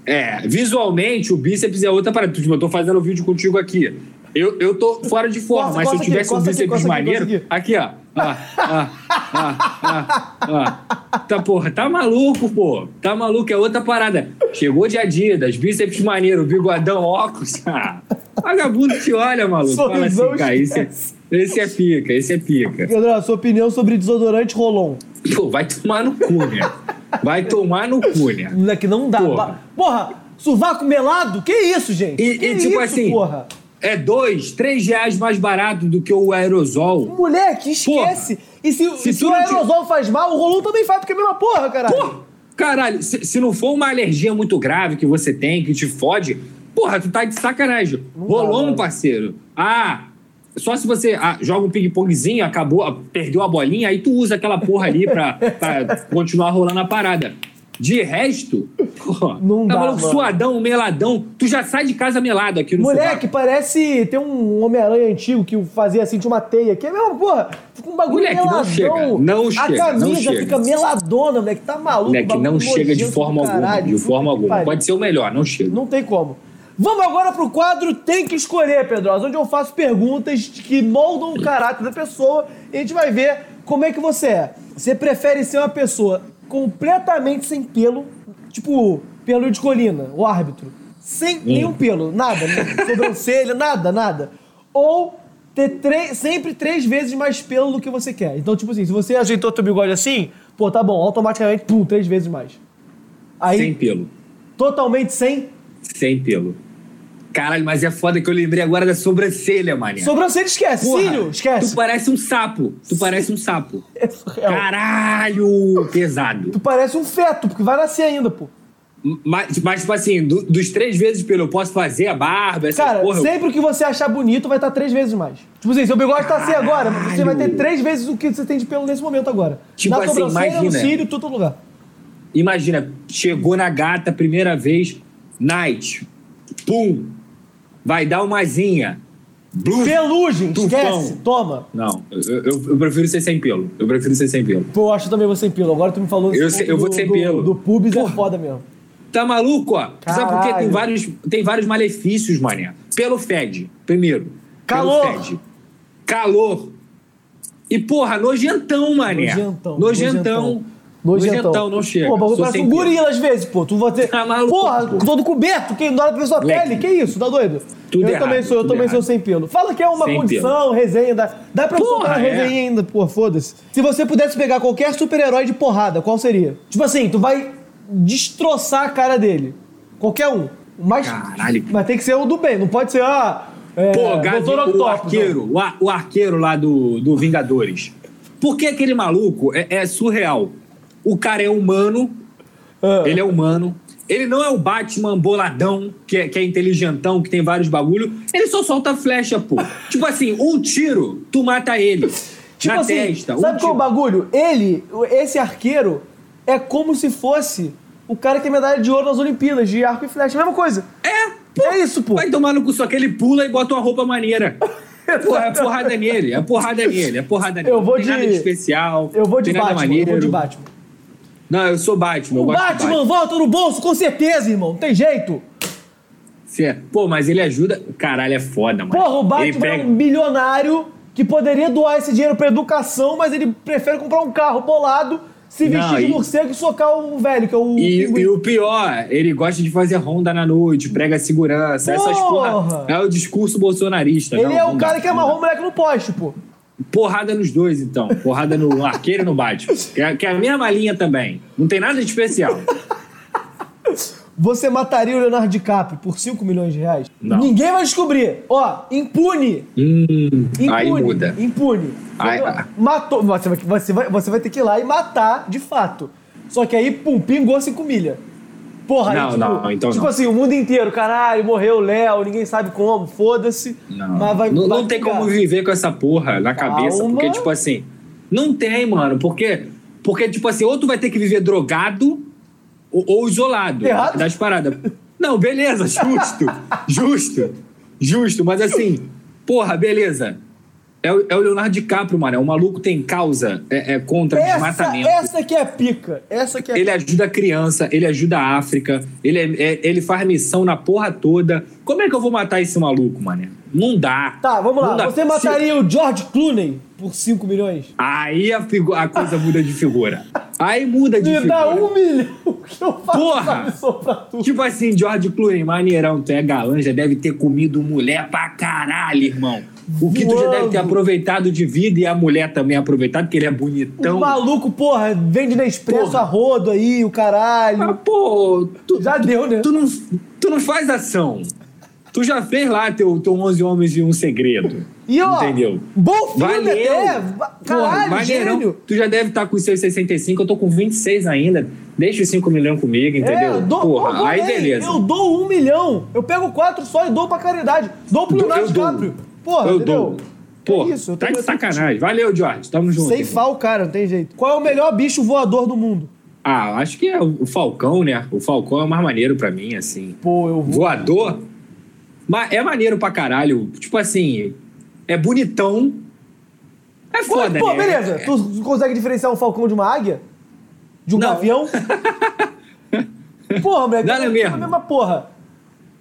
[0.07, 2.33] É, visualmente o bíceps é outra parada.
[2.33, 3.93] Tipo, eu tô fazendo o vídeo contigo aqui.
[4.37, 6.87] Eu, eu tô fora de forma, costa, mas se eu tivesse aqui, um bíceps aqui,
[6.87, 7.25] maneiro.
[7.25, 7.89] Aqui, aqui, ó.
[8.15, 8.91] Ah, ah,
[9.33, 12.87] ah, ah, Tá, porra, tá maluco, pô.
[13.01, 14.29] Tá maluco, é outra parada.
[14.53, 17.63] Chegou de Adidas, bíceps maneiro, bigodão, óculos.
[18.43, 19.75] vagabundo te olha, maluco.
[19.75, 20.89] Fala assim, cara, esse é,
[21.31, 22.87] esse é pica, esse é pica.
[22.87, 24.97] Pedro, sua opinião sobre desodorante Rolon?
[25.35, 26.71] Pô, vai tomar no cu, né?
[27.23, 28.51] Vai tomar no cu, né?
[28.53, 29.19] Moleque, não dá.
[29.19, 31.41] Porra, porra sovaco melado?
[31.41, 32.23] Que isso, gente?
[32.23, 33.49] E, que e tipo isso, assim, porra?
[33.81, 37.07] É dois, três reais mais barato do que o aerosol.
[37.07, 38.37] Moleque, esquece.
[38.37, 39.89] Porra, e se, se, se o aerosol te...
[39.89, 41.95] faz mal, o Rolon também faz, porque é a mesma porra, caralho.
[41.95, 42.21] Porra,
[42.57, 46.37] caralho, se, se, não for uma alergia muito grave que você tem, que te fode,
[46.75, 48.03] porra, tu tá de sacanagem.
[48.17, 49.35] Não dá, parceiro.
[49.57, 50.09] Ah,
[50.57, 54.59] só se você ah, joga um ping-pongzinho, acabou, perdeu a bolinha, aí tu usa aquela
[54.59, 57.35] porra ali pra, pra continuar rolando a parada.
[57.79, 58.69] De resto,
[59.05, 61.25] pô, não tá dá, maluco, suadão, meladão.
[61.39, 64.07] Tu já sai de casa melado aqui no Moleque, parece.
[64.07, 66.75] Tem um Homem-Aranha antigo que fazia assim, tinha uma teia.
[66.75, 68.59] Que é mesmo, porra, fica um bagulho moleque, meladão.
[68.59, 69.65] Não chega, não chega.
[69.65, 70.39] A camisa não chega.
[70.41, 71.61] fica meladona, moleque.
[71.63, 72.09] Tá maluco.
[72.09, 73.81] Moleque, não chega de forma alguma.
[73.81, 74.63] De forma alguma.
[74.63, 75.71] Pode ser o melhor, não chega.
[75.71, 76.37] Não tem como.
[76.79, 81.41] Vamos agora pro quadro Tem que Escolher, Pedrosa, onde eu faço perguntas que moldam o
[81.41, 84.55] caráter da pessoa e a gente vai ver como é que você é.
[84.77, 88.07] Você prefere ser uma pessoa completamente sem pelo,
[88.51, 91.43] tipo pelo de colina, o árbitro, sem hum.
[91.45, 92.47] nenhum pelo, nada,
[92.87, 94.31] sobrancelha, nada, nada.
[94.73, 95.19] Ou
[95.55, 95.81] ter
[96.15, 98.37] sempre três vezes mais pelo do que você quer.
[98.37, 102.07] Então, tipo assim, se você ajeitou teu bigode assim, pô, tá bom, automaticamente, pum, três
[102.07, 102.61] vezes mais.
[103.41, 104.09] Aí, sem pelo.
[104.57, 105.49] Totalmente sem?
[105.83, 106.55] Sem pelo.
[107.37, 110.01] Caralho, mas é foda que eu lembrei agora da sobrancelha, mané.
[110.01, 110.87] Sobrancelha esquece.
[110.87, 111.71] Porra, Cílio, esquece.
[111.71, 112.75] Tu parece um sapo.
[112.89, 113.85] Tu parece um sapo.
[113.95, 114.53] É surreal.
[114.53, 116.51] Caralho, pesado.
[116.51, 118.49] Tu parece um feto, porque vai nascer ainda, pô.
[119.25, 122.83] Mas, mas tipo assim, do- dos três vezes pelo eu posso fazer a barba, essa
[122.83, 123.19] Cara, porra.
[123.19, 125.39] eu- sempre que você achar bonito, vai estar três vezes mais.
[125.61, 128.45] Tipo assim, seu bigode tá assim agora, você vai ter três vezes o que você
[128.45, 129.61] tem de pelo nesse momento agora.
[129.77, 130.79] Tipo Na assim, sobrancelha, no imagina.
[130.89, 131.57] cílio, todo lugar.
[132.35, 135.01] Imagina, chegou na gata primeira vez,
[135.39, 136.07] night.
[136.67, 137.05] Pum.
[137.87, 138.99] Vai dar uma zinha.
[139.85, 140.67] Pelugem, Tufão.
[141.01, 141.67] esquece, toma.
[141.73, 143.71] Não, eu, eu- eu prefiro ser sem pelo.
[143.79, 144.65] Eu prefiro ser sem pelo.
[144.65, 145.73] Pô, eu acho também você sem pelo.
[145.73, 147.43] Agora tu me falou Eu sei- eu vou do, sem do, pelo.
[147.43, 148.13] Do pubis é Porra.
[148.13, 148.61] foda mesmo.
[149.13, 149.91] Tá maluco, ó?
[150.07, 150.45] Sabe por quê?
[150.47, 150.71] Tem Caralho.
[150.73, 152.75] vários, tem vários malefícios, mané.
[152.95, 154.27] Pelo fede, primeiro.
[154.67, 155.07] Calor.
[155.13, 155.41] Pelo fede.
[156.05, 156.69] Calor.
[157.71, 159.35] E, porra, nojentão, mané.
[159.35, 159.79] Nojentão, Nojentão.
[159.79, 160.65] Nojentão,
[161.71, 162.09] não chega.
[162.09, 162.77] Pô, o bagulho Sou parece um pelo.
[162.77, 163.65] gorila às vezes, pô.
[163.65, 164.09] Tu vai ter.
[164.09, 164.99] Tá maluco, Porra, pô.
[164.99, 166.69] todo coberto, quem dá pra sua Moleque.
[166.69, 166.77] pele.
[166.81, 167.63] Que isso, tá doido?
[167.91, 169.07] Tudo eu errado, também sou, eu também sou errado.
[169.07, 169.47] sem pelo.
[169.47, 171.15] Fala que é uma Sem condição, resenha.
[171.15, 172.31] Dá, dá pra Porra, soltar uma é.
[172.31, 173.55] resenha ainda, pô, foda-se.
[173.73, 176.57] Se você pudesse pegar qualquer super-herói de porrada, qual seria?
[176.69, 177.53] Tipo assim, tu vai
[177.89, 179.55] destroçar a cara dele.
[179.99, 180.49] Qualquer um.
[180.79, 181.65] Mas, Caralho.
[181.71, 183.49] mas tem que ser o do bem, não pode ser, ah.
[183.75, 187.93] É, Pô, Gavi, o Octopus, arqueiro, o, o arqueiro lá do, do Vingadores.
[188.41, 190.51] Por que aquele maluco é, é surreal?
[191.07, 192.11] O cara é humano.
[192.83, 193.05] Ah.
[193.07, 193.75] ele é humano.
[194.09, 198.13] Ele não é o Batman boladão, que é, que é inteligentão, que tem vários bagulho.
[198.35, 199.57] Ele só solta flecha, pô.
[199.89, 202.13] tipo assim, um tiro, tu mata ele.
[202.59, 203.37] Tipo na assim, testa.
[203.37, 204.29] um sabe qual é o bagulho?
[204.33, 206.03] Ele, esse arqueiro,
[206.45, 207.73] é como se fosse
[208.09, 210.37] o cara que tem medalha de ouro nas Olimpíadas, de arco e flecha.
[210.37, 210.85] Mesma coisa.
[211.05, 211.65] É, pô.
[211.67, 212.15] É isso, pô.
[212.15, 214.57] Vai tomar no cu, só que ele pula e bota uma roupa maneira.
[215.25, 217.73] Pô, é porrada nele, é porrada nele, é porrada nele.
[217.73, 219.09] Eu vou Não tem de- nada de especial.
[219.15, 220.65] Eu vou de Batman, eu vou de Batman.
[221.49, 222.41] Não, eu sou Batman.
[222.43, 224.71] O de Batman volta no bolso, com certeza, irmão.
[224.73, 225.41] Não tem jeito.
[226.59, 227.83] É- Pô, mas ele ajuda.
[227.99, 228.91] Caralho, é foda, mano.
[228.91, 233.33] Porra, o Batman pega- é um bilionário que poderia doar esse dinheiro pra educação, mas
[233.33, 237.19] ele prefere comprar um carro bolado, se Não, vestir de e- morcego e socar o
[237.19, 240.89] velho, que é o E, e o pior, ele gosta de fazer ronda na noite,
[240.89, 241.93] prega segurança.
[241.93, 242.51] Essas Porra!
[242.53, 242.85] porra.
[242.89, 244.37] É o discurso bolsonarista.
[244.37, 245.47] Ele não, é o não cara dá, que não amarrou o dá.
[245.47, 246.33] moleque no poste, pô.
[246.91, 248.09] Porrada nos dois, então.
[248.09, 249.75] Porrada no arqueiro e no Batman.
[249.95, 251.41] Que é, que é a mesma linha também.
[251.57, 252.61] Não tem nada de especial.
[254.39, 257.11] Você mataria o Leonardo DiCaprio por 5 milhões de reais?
[257.23, 257.39] Não.
[257.39, 258.45] Ninguém vai descobrir.
[258.49, 259.65] Ó, impune.
[259.77, 260.73] Hum, Impune.
[260.73, 261.35] aí muda.
[261.39, 261.95] Impune.
[262.19, 262.43] Aí-?
[262.77, 263.23] Matou.
[263.23, 266.11] Você vai, você, vai, você vai ter que ir lá e matar de fato.
[266.51, 268.19] Só que aí, pum, pingou 5 milha.
[268.87, 270.11] Porra, aí, Não, tipo, não, então tipo não.
[270.11, 273.77] assim, o mundo inteiro, caralho, morreu o Léo, ninguém sabe como, foda-se.
[273.91, 276.99] Não, Mas vai, não, vai não tem como viver com essa porra na cabeça.
[276.99, 277.15] Calma.
[277.15, 277.85] Porque, tipo assim,
[278.31, 279.19] não tem, mano.
[279.19, 279.67] Porque,
[280.05, 282.23] porque, tipo assim, ou tu vai ter que viver drogado
[282.93, 284.19] ou, ou isolado Errado.
[284.19, 284.77] das paradas.
[285.19, 286.47] Não, beleza, justo.
[286.87, 287.55] justo.
[287.99, 289.09] Justo, mas assim,
[289.45, 290.39] porra, beleza.
[291.07, 292.41] É o, é o Leonardo DiCaprio, mano.
[292.41, 295.09] O maluco tem causa é, é contra Essa, desmatamento.
[295.09, 296.23] essa que é a pica.
[296.29, 300.01] Essa que é Ele ajuda a criança, ele ajuda a África, ele, é- é- ele
[300.01, 301.65] faz missão na porra toda.
[301.85, 303.49] Como é que eu vou matar esse maluco, mané?
[303.73, 304.39] Não dá.
[304.41, 305.05] Tá, vamos lá.
[305.07, 307.93] Você Se- mataria o George Clooney por 5 milhões?
[307.99, 310.25] Aí a, figu- a coisa muda de figura.
[310.59, 311.55] Aí muda de Me figura.
[311.55, 312.27] dá um milhão
[312.67, 313.73] que eu faço Porra!
[314.03, 314.43] pra tudo.
[314.43, 319.23] Tipo assim, George Clooney, maneirão, tu é galã, já deve ter comido mulher pra caralho,
[319.23, 319.63] irmão.
[320.01, 320.79] O que tu já deve ter Voando.
[320.79, 324.17] aproveitado de vida e a mulher também aproveitado, porque ele é bonitão.
[324.17, 327.79] O maluco, porra, vende na Expresso a rodo aí, o caralho.
[327.79, 329.59] Mas, pô, tu, Já deu, né?
[329.61, 329.87] tu, não,
[330.41, 331.43] tu não faz ação.
[332.17, 334.87] Tu já fez lá teu, teu 11 Homens e um Segredo.
[335.07, 335.79] E ó, Entendeu?
[335.95, 336.73] bom filme Valeu!
[336.73, 337.21] até.
[337.21, 338.53] Porra, Caralho, maneirão.
[338.55, 338.77] gênio.
[338.87, 341.69] Tu já deve estar com os seus 65, eu tô com 26 ainda.
[341.99, 343.37] Deixa os 5 milhões comigo, entendeu?
[343.39, 344.87] É, eu dou, Porra, eu aí beleza.
[344.87, 346.05] Eu dou um milhão.
[346.15, 347.91] Eu pego quatro só e dou pra caridade.
[348.11, 348.67] Dou pro Leonardo.
[348.73, 349.15] DiCaprio.
[349.45, 349.95] Porra, eu entendeu?
[349.95, 350.17] dou.
[350.65, 351.99] Porra, é isso, eu tá de sacanagem.
[351.99, 352.71] Valeu, George.
[352.71, 353.09] Tamo junto.
[353.09, 354.35] Sem fal, cara, não tem jeito.
[354.37, 356.09] Qual é o melhor bicho voador do mundo?
[356.43, 358.25] Ah, acho que é o o Falcão, né?
[358.31, 360.15] O Falcão é o mais maneiro pra mim, assim.
[360.23, 360.73] Pô, eu vou.
[360.77, 361.41] Voador.
[362.29, 363.67] Mas é maneiro pra caralho.
[363.79, 364.55] Tipo assim,
[365.07, 365.93] é bonitão.
[367.13, 367.77] É foda, pô, né?
[367.77, 368.13] beleza.
[368.17, 370.21] É- Tu consegue diferenciar um falcão de uma águia?
[371.07, 371.29] De um Não.
[371.35, 371.67] gavião?
[373.63, 374.07] porra, moleque.
[374.09, 374.55] Não é é mesmo?
[374.55, 375.31] a mesma porra.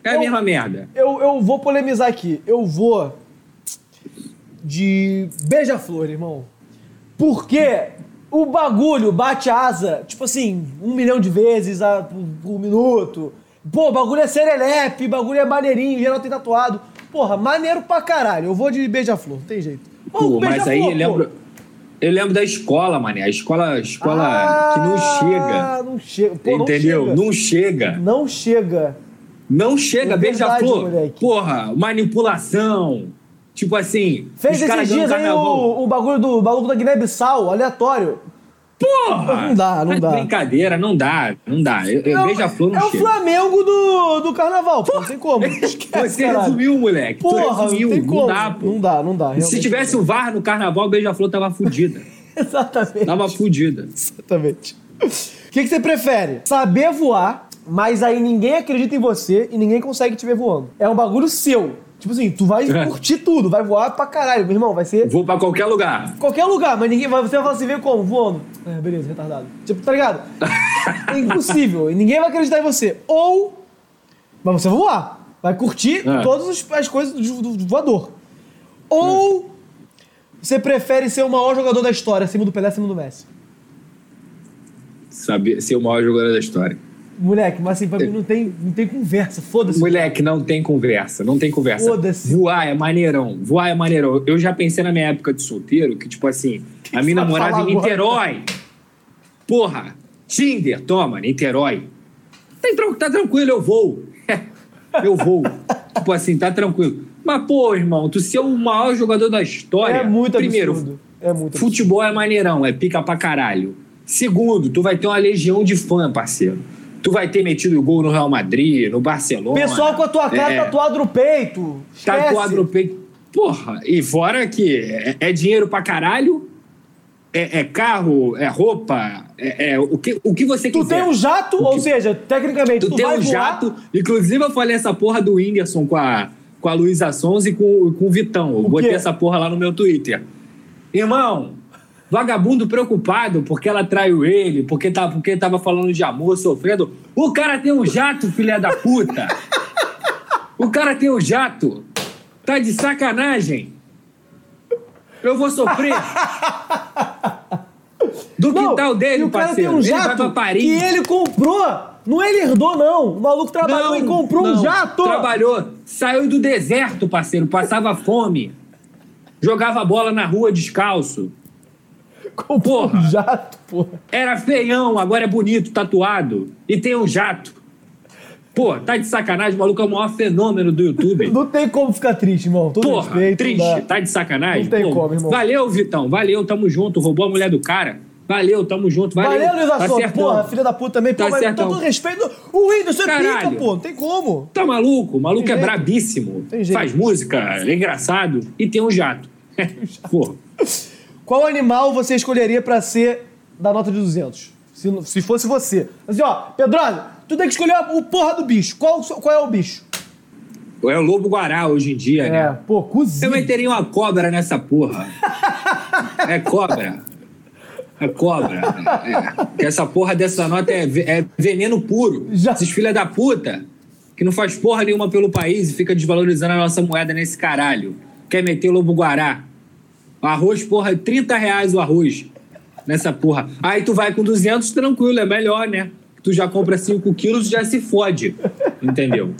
[0.03, 0.89] É a eu- mesma merda.
[0.95, 2.41] Eu, eu vou polemizar aqui.
[2.45, 3.17] Eu vou
[4.63, 6.45] de beija-flor, irmão.
[7.17, 7.89] Porque
[8.31, 13.31] o bagulho bate asa, tipo assim, um milhão de vezes a, por, por minuto.
[13.71, 16.79] Pô, bagulho é serelepe, bagulho é maneirinho, geral tem tatuado.
[17.11, 18.47] Porra, maneiro pra caralho.
[18.47, 19.89] Eu vou de beija-flor, não tem jeito.
[20.11, 21.31] Pô, mas aí eu lembro.
[21.99, 23.23] Eu lembro da escola, mané.
[23.23, 25.45] A escola, escola que não chega.
[25.45, 26.35] Ah, não chega.
[26.35, 27.15] Pô, entendeu?
[27.15, 27.91] Não chega.
[27.97, 28.97] Não chega.
[29.49, 30.13] Não chega.
[30.13, 30.91] É beija-flor.
[31.19, 33.07] Porra, manipulação.
[33.53, 34.27] Tipo assim.
[34.35, 38.19] Fez esses dias aí o, o bagulho do maluco da Guiné-Bissau, aleatório.
[38.79, 39.47] Porra!
[39.47, 40.11] Não dá, não dá.
[40.11, 41.83] Brincadeira, não dá, não dá.
[41.89, 43.03] Eu, É beija-flor não É o chega.
[43.03, 44.95] Flamengo do, do carnaval, pô.
[44.99, 45.45] Não tem como.
[45.47, 46.41] Esquece, Você caralho.
[46.45, 47.21] resumiu, moleque.
[47.21, 47.89] Porra, resumiu.
[47.89, 48.27] não tem como.
[48.27, 48.65] dá, pô.
[48.65, 49.39] Não dá, não dá.
[49.41, 52.01] Se tivesse não o VAR no carnaval, o beija-flor tava fudida.
[52.35, 53.05] Exatamente.
[53.05, 53.87] Tava fudida.
[53.93, 54.75] Exatamente.
[55.01, 55.07] O
[55.51, 56.41] que, que você prefere?
[56.45, 60.69] Saber voar, mas aí ninguém acredita em você e ninguém consegue te ver voando.
[60.77, 61.77] É um bagulho seu.
[62.05, 62.85] Tipo assim, tu vai É.
[62.85, 64.75] curtir tudo, vai voar pra caralho, meu irmão.
[64.75, 66.15] Vai ser Vou pra qualquer lugar.
[66.19, 67.19] qualquer lugar, mas ninguém vai.
[67.23, 68.03] Você vai falar assim, vê como?
[68.03, 68.41] Voando.
[68.63, 69.47] É, beleza, retardado.
[69.65, 70.21] Tipo, tá ligado?
[71.11, 71.89] É impossível.
[71.89, 72.97] E ninguém vai acreditar em você.
[73.07, 73.65] Ou.
[74.43, 75.27] Mas você vai voar.
[75.41, 76.21] Vai curtir É.
[76.21, 78.11] todas as- as coisas do, do- do voador.
[78.87, 79.49] Ou.
[80.39, 83.25] Você prefere ser o maior jogador da história, acima do Pelé, acima do Messi?
[85.09, 86.77] Saber ser o maior jogador da história.
[87.17, 89.41] Moleque, mas assim, pra mim não tem, não tem conversa.
[89.41, 89.79] Foda-se.
[89.79, 91.85] Moleque, não tem conversa, não tem conversa.
[91.85, 92.33] Foda-se.
[92.33, 94.21] Voar é maneirão, voar é maneirão.
[94.25, 96.61] Eu já pensei na minha época de solteiro que, tipo assim,
[96.91, 97.65] a minha falar em agora?
[97.65, 98.43] Niterói.
[99.47, 99.95] Porra,
[100.27, 101.83] Tinder, toma, Niterói.
[102.61, 104.03] Tá, tá tranquilo, eu vou.
[105.03, 105.43] eu vou.
[105.95, 107.05] tipo assim, tá tranquilo.
[107.23, 109.97] Mas, pô, irmão, tu ser o maior jogador da história.
[109.97, 110.99] É muito primeiro, absurdo.
[111.21, 111.57] É muito absurdo.
[111.57, 113.75] Futebol é maneirão, é pica pra caralho.
[114.05, 116.59] Segundo, tu vai ter uma legião de fã, parceiro.
[117.05, 119.61] Tu vai ter metido gol no Real Madrid, no Barcelona.
[119.61, 121.79] Pessoal com a tua cara É, tatuado no peito.
[121.95, 122.17] Esquece.
[122.25, 122.97] Tatuado no peito.
[123.31, 126.49] Porra, e fora que é, é dinheiro pra caralho,
[127.31, 130.95] é, é carro, é roupa, é, é o, que, o que você Tu quiser.
[131.01, 133.75] tem um jato, ou seja, tecnicamente, Tu tu, tem um voar, jato.
[133.93, 136.29] Inclusive, eu falei essa porra do Whindersson com a,
[136.59, 138.51] com a Luísa Sons e com, com o Vitão.
[138.51, 140.23] Eu botei essa porra lá no meu Twitter.
[140.91, 141.51] Irmão,
[142.09, 146.91] vagabundo preocupado porque ela traiu ele, porque, tá, porque tava falando de amor, sofrendo.
[147.15, 149.27] O cara tem um jato, filha da puta!
[150.57, 151.83] O cara tem um jato.
[152.45, 153.73] Tá de sacanagem.
[155.21, 155.93] Eu vou sofrer.
[158.37, 159.69] Do Não, quintal dele, e o cara parceiro.
[159.71, 160.63] tem um ele vai jato pra Paris.
[160.63, 161.65] que ele comprou.
[162.05, 163.17] Não ele herdou, não.
[163.17, 164.63] O maluco trabalhou e comprou um não.
[164.63, 165.03] jato.
[165.03, 165.69] Trabalhou.
[165.85, 167.47] Saiu do deserto, parceiro.
[167.47, 168.53] Passava fome.
[169.41, 171.31] Jogava bola na rua descalço.
[172.35, 172.99] Comprou Porra.
[172.99, 173.87] um jato, porra.
[174.11, 176.51] Era feião, agora é bonito, tatuado.
[176.67, 177.53] E tem um jato.
[178.53, 181.29] Pô, tá de sacanagem, o maluco é o maior fenômeno do YouTube.
[181.29, 182.71] Não tem como ficar triste, irmão.
[182.71, 183.37] Todo Porra, respeito.
[183.37, 183.81] triste, dá.
[183.81, 184.63] tá de sacanagem?
[184.63, 185.29] Não tem Pô, como, irmão.
[185.29, 187.01] Valeu, Vitão, valeu, tamo junto.
[187.01, 187.99] Roubou a mulher do cara.
[188.27, 189.31] Valeu, tamo junto, valeu.
[189.39, 189.97] Valeu, Luiz tá Assunto.
[189.97, 190.23] certão.
[190.23, 191.13] Porra, filha da puta também.
[191.13, 192.31] Tá Pô, mas todo respeito.
[192.51, 193.65] O Whindersson é pica, pô.
[193.73, 194.49] Não tem como.
[194.53, 195.17] Tá maluco?
[195.17, 195.69] O maluco Tem é jeito.
[195.71, 196.45] brabíssimo.
[196.49, 196.79] Tem jeito.
[196.79, 199.29] Faz música, é engraçado e tem um jato.
[200.09, 200.35] Pô,
[201.25, 203.25] Qual animal você escolheria pra ser
[203.59, 204.53] da nota de 200?
[204.73, 205.87] Se, se fosse você.
[206.07, 208.75] Assim, ó, Pedrosa, tu tem que escolher o porra do bicho.
[208.77, 209.83] Qual, qual é o bicho?
[210.87, 212.59] é o lobo guará hoje em dia, É, né?
[212.67, 213.31] pô, Eu cozinho.
[213.31, 215.07] meteria uma cobra nessa porra.
[216.27, 216.99] É cobra.
[217.99, 218.61] É cobra.
[219.57, 219.65] É.
[219.65, 222.27] Essa porra dessa nota é, é veneno puro.
[222.33, 223.63] Já- Esses filha da puta
[224.17, 227.95] que não faz porra nenhuma pelo país e fica desvalorizando a nossa moeda nesse caralho.
[228.29, 229.43] Quer meter o lobo guará.
[230.25, 232.25] Arroz, porra, 30 reais o arroz
[232.87, 233.47] nessa porra.
[233.63, 235.89] Aí tu vai com 200, tranquilo, é melhor, né?
[236.23, 238.35] Tu já compra 5 quilos já se fode.
[238.81, 239.33] Entendeu?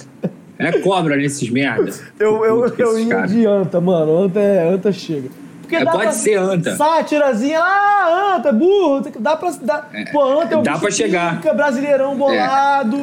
[0.58, 1.92] É cobra nesses merda.
[2.20, 4.24] Eu, eu, eu ia de anta, mano.
[4.24, 5.30] Anta, é, anta chega.
[5.62, 6.76] Porque É, dá pode pra- ser anta.
[6.76, 9.04] Sátirazinha, ah, anta, burro.
[9.20, 9.50] Dá pra.
[9.62, 11.42] Dá, pô, anta é um dá pra chegar.
[11.42, 12.98] brasileirão bolado.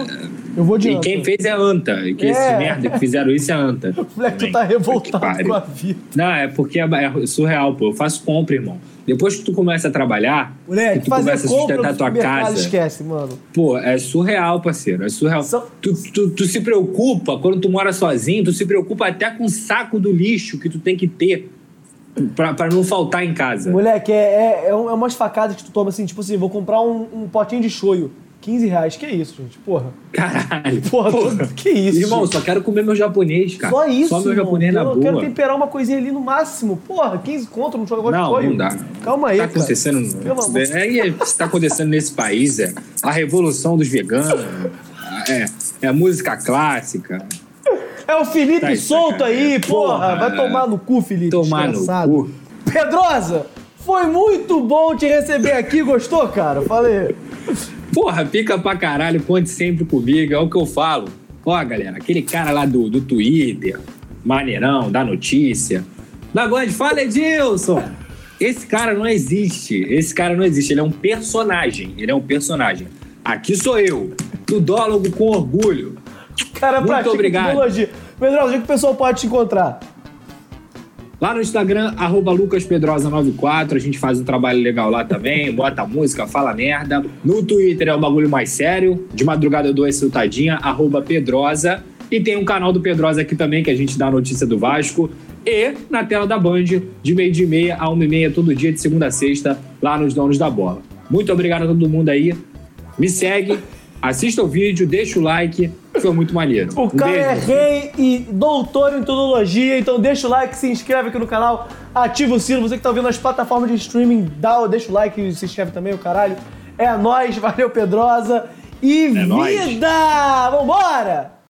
[0.57, 1.01] Eu vou de E anta.
[1.01, 1.93] quem fez é anta.
[2.09, 2.31] E que É.
[2.31, 3.95] esses merda que fizeram isso é anta.
[4.17, 5.99] Moleque, tu tá revoltado com a vida.
[6.15, 7.91] Não, é porque é é surreal, pô.
[7.91, 8.79] Eu faço compra, irmão.
[9.07, 13.03] Depois que tu começa a trabalhar, Moleque, que tu começa a sustentar tua casa, esquece,
[13.03, 13.37] mano.
[13.53, 15.05] pô, é surreal, parceiro.
[15.05, 15.43] É surreal.
[15.43, 19.45] São- Tu, tu, tu se preocupa, quando tu mora sozinho, tu se preocupa até com
[19.45, 21.51] o saco do lixo que tu tem que ter
[22.37, 23.71] pra, pra não faltar em casa.
[23.73, 26.81] Moleque, é, é, é é umas facadas que tu toma assim, tipo assim, vou comprar
[26.81, 28.11] um, um potinho de shoyu.
[28.43, 28.97] 15 reais.
[28.97, 29.57] Que isso, gente?
[29.59, 29.87] Porra.
[30.13, 30.83] Caralho.
[30.91, 32.33] Porra, que isso, Irmão, gente?
[32.35, 33.73] só quero comer meu japonês, cara.
[33.73, 34.45] Só isso, Só meu irmão.
[34.45, 35.01] japonês na eu boa.
[35.01, 36.77] quero temperar uma coisinha ali no máximo.
[36.87, 38.77] Porra, 15 conto num de Não, não dá.
[39.03, 39.59] Calma aí, tá cara.
[39.59, 40.23] acontecendo.
[40.23, 44.45] Pelo amor É, isso tá acontecendo nesse país é a revolução dos veganos,
[45.29, 45.47] é,
[45.83, 47.25] é a música clássica.
[48.09, 49.95] É o Felipe Tá solto aí, porra.
[49.95, 51.31] Porra, Vai tomar no cu, Felipe.
[51.31, 52.31] Tomar no cu.
[52.71, 55.81] Pedrosa, foi muito bom te receber aqui.
[55.83, 56.61] Gostou, cara?
[56.63, 57.15] Falei.
[57.93, 61.09] Porra, pica pra caralho, conte sempre comigo, é o que eu falo.
[61.45, 63.79] Ó, galera, aquele cara lá do, do Twitter,
[64.25, 65.85] maneirão, da notícia.
[66.33, 67.83] Da God, fala Edilson!
[68.41, 69.77] Esse cara não existe.
[69.89, 70.73] Esse cara não existe.
[70.73, 71.95] Ele é um personagem.
[71.97, 72.89] Ele é um personagem.
[73.25, 74.13] Aqui sou eu,
[74.45, 75.97] tudólogo com orgulho.
[76.55, 77.47] Cara, Muito obrigado.
[77.47, 77.91] tecnologia.
[78.19, 79.81] Pedrosa, onde é que o pessoal pode te encontrar?
[81.23, 86.27] Lá no Instagram, arroba lucaspedrosa94, a gente faz um trabalho legal lá também, bota música,
[86.27, 87.07] fala merda.
[87.25, 91.85] No Twitter é o bagulho mais sério, de madrugada eu dou essa soltadinha, arroba Pedrosa.
[92.11, 94.59] E tem um canal do Pedrosa aqui também, que a gente dá a notícia do
[94.59, 95.09] Vasco.
[95.47, 98.73] E na tela da Band, de meio de meia a uma e meia, todo dia,
[98.73, 100.83] de segunda a sexta, lá nos Donos da Bola.
[101.09, 102.35] Muito obrigado a todo mundo aí.
[102.99, 103.61] Me segue,
[104.03, 106.73] assista o vídeo, deixa o like, foi muito maneiro.
[106.77, 107.47] O Um cara é beijo.
[107.47, 112.35] rei e doutor em tecnologia, então deixa o like, se inscreve aqui no canal, ativa
[112.35, 112.61] o sino.
[112.63, 115.71] Você que tá ouvindo nas plataformas de streaming, dá, deixa o like e se inscreve
[115.71, 116.37] também, o caralho.
[116.77, 118.47] É nóis, valeu Pedrosa.
[118.83, 119.65] E É nóis.
[119.65, 120.51] vida!
[120.51, 121.33] Vambora!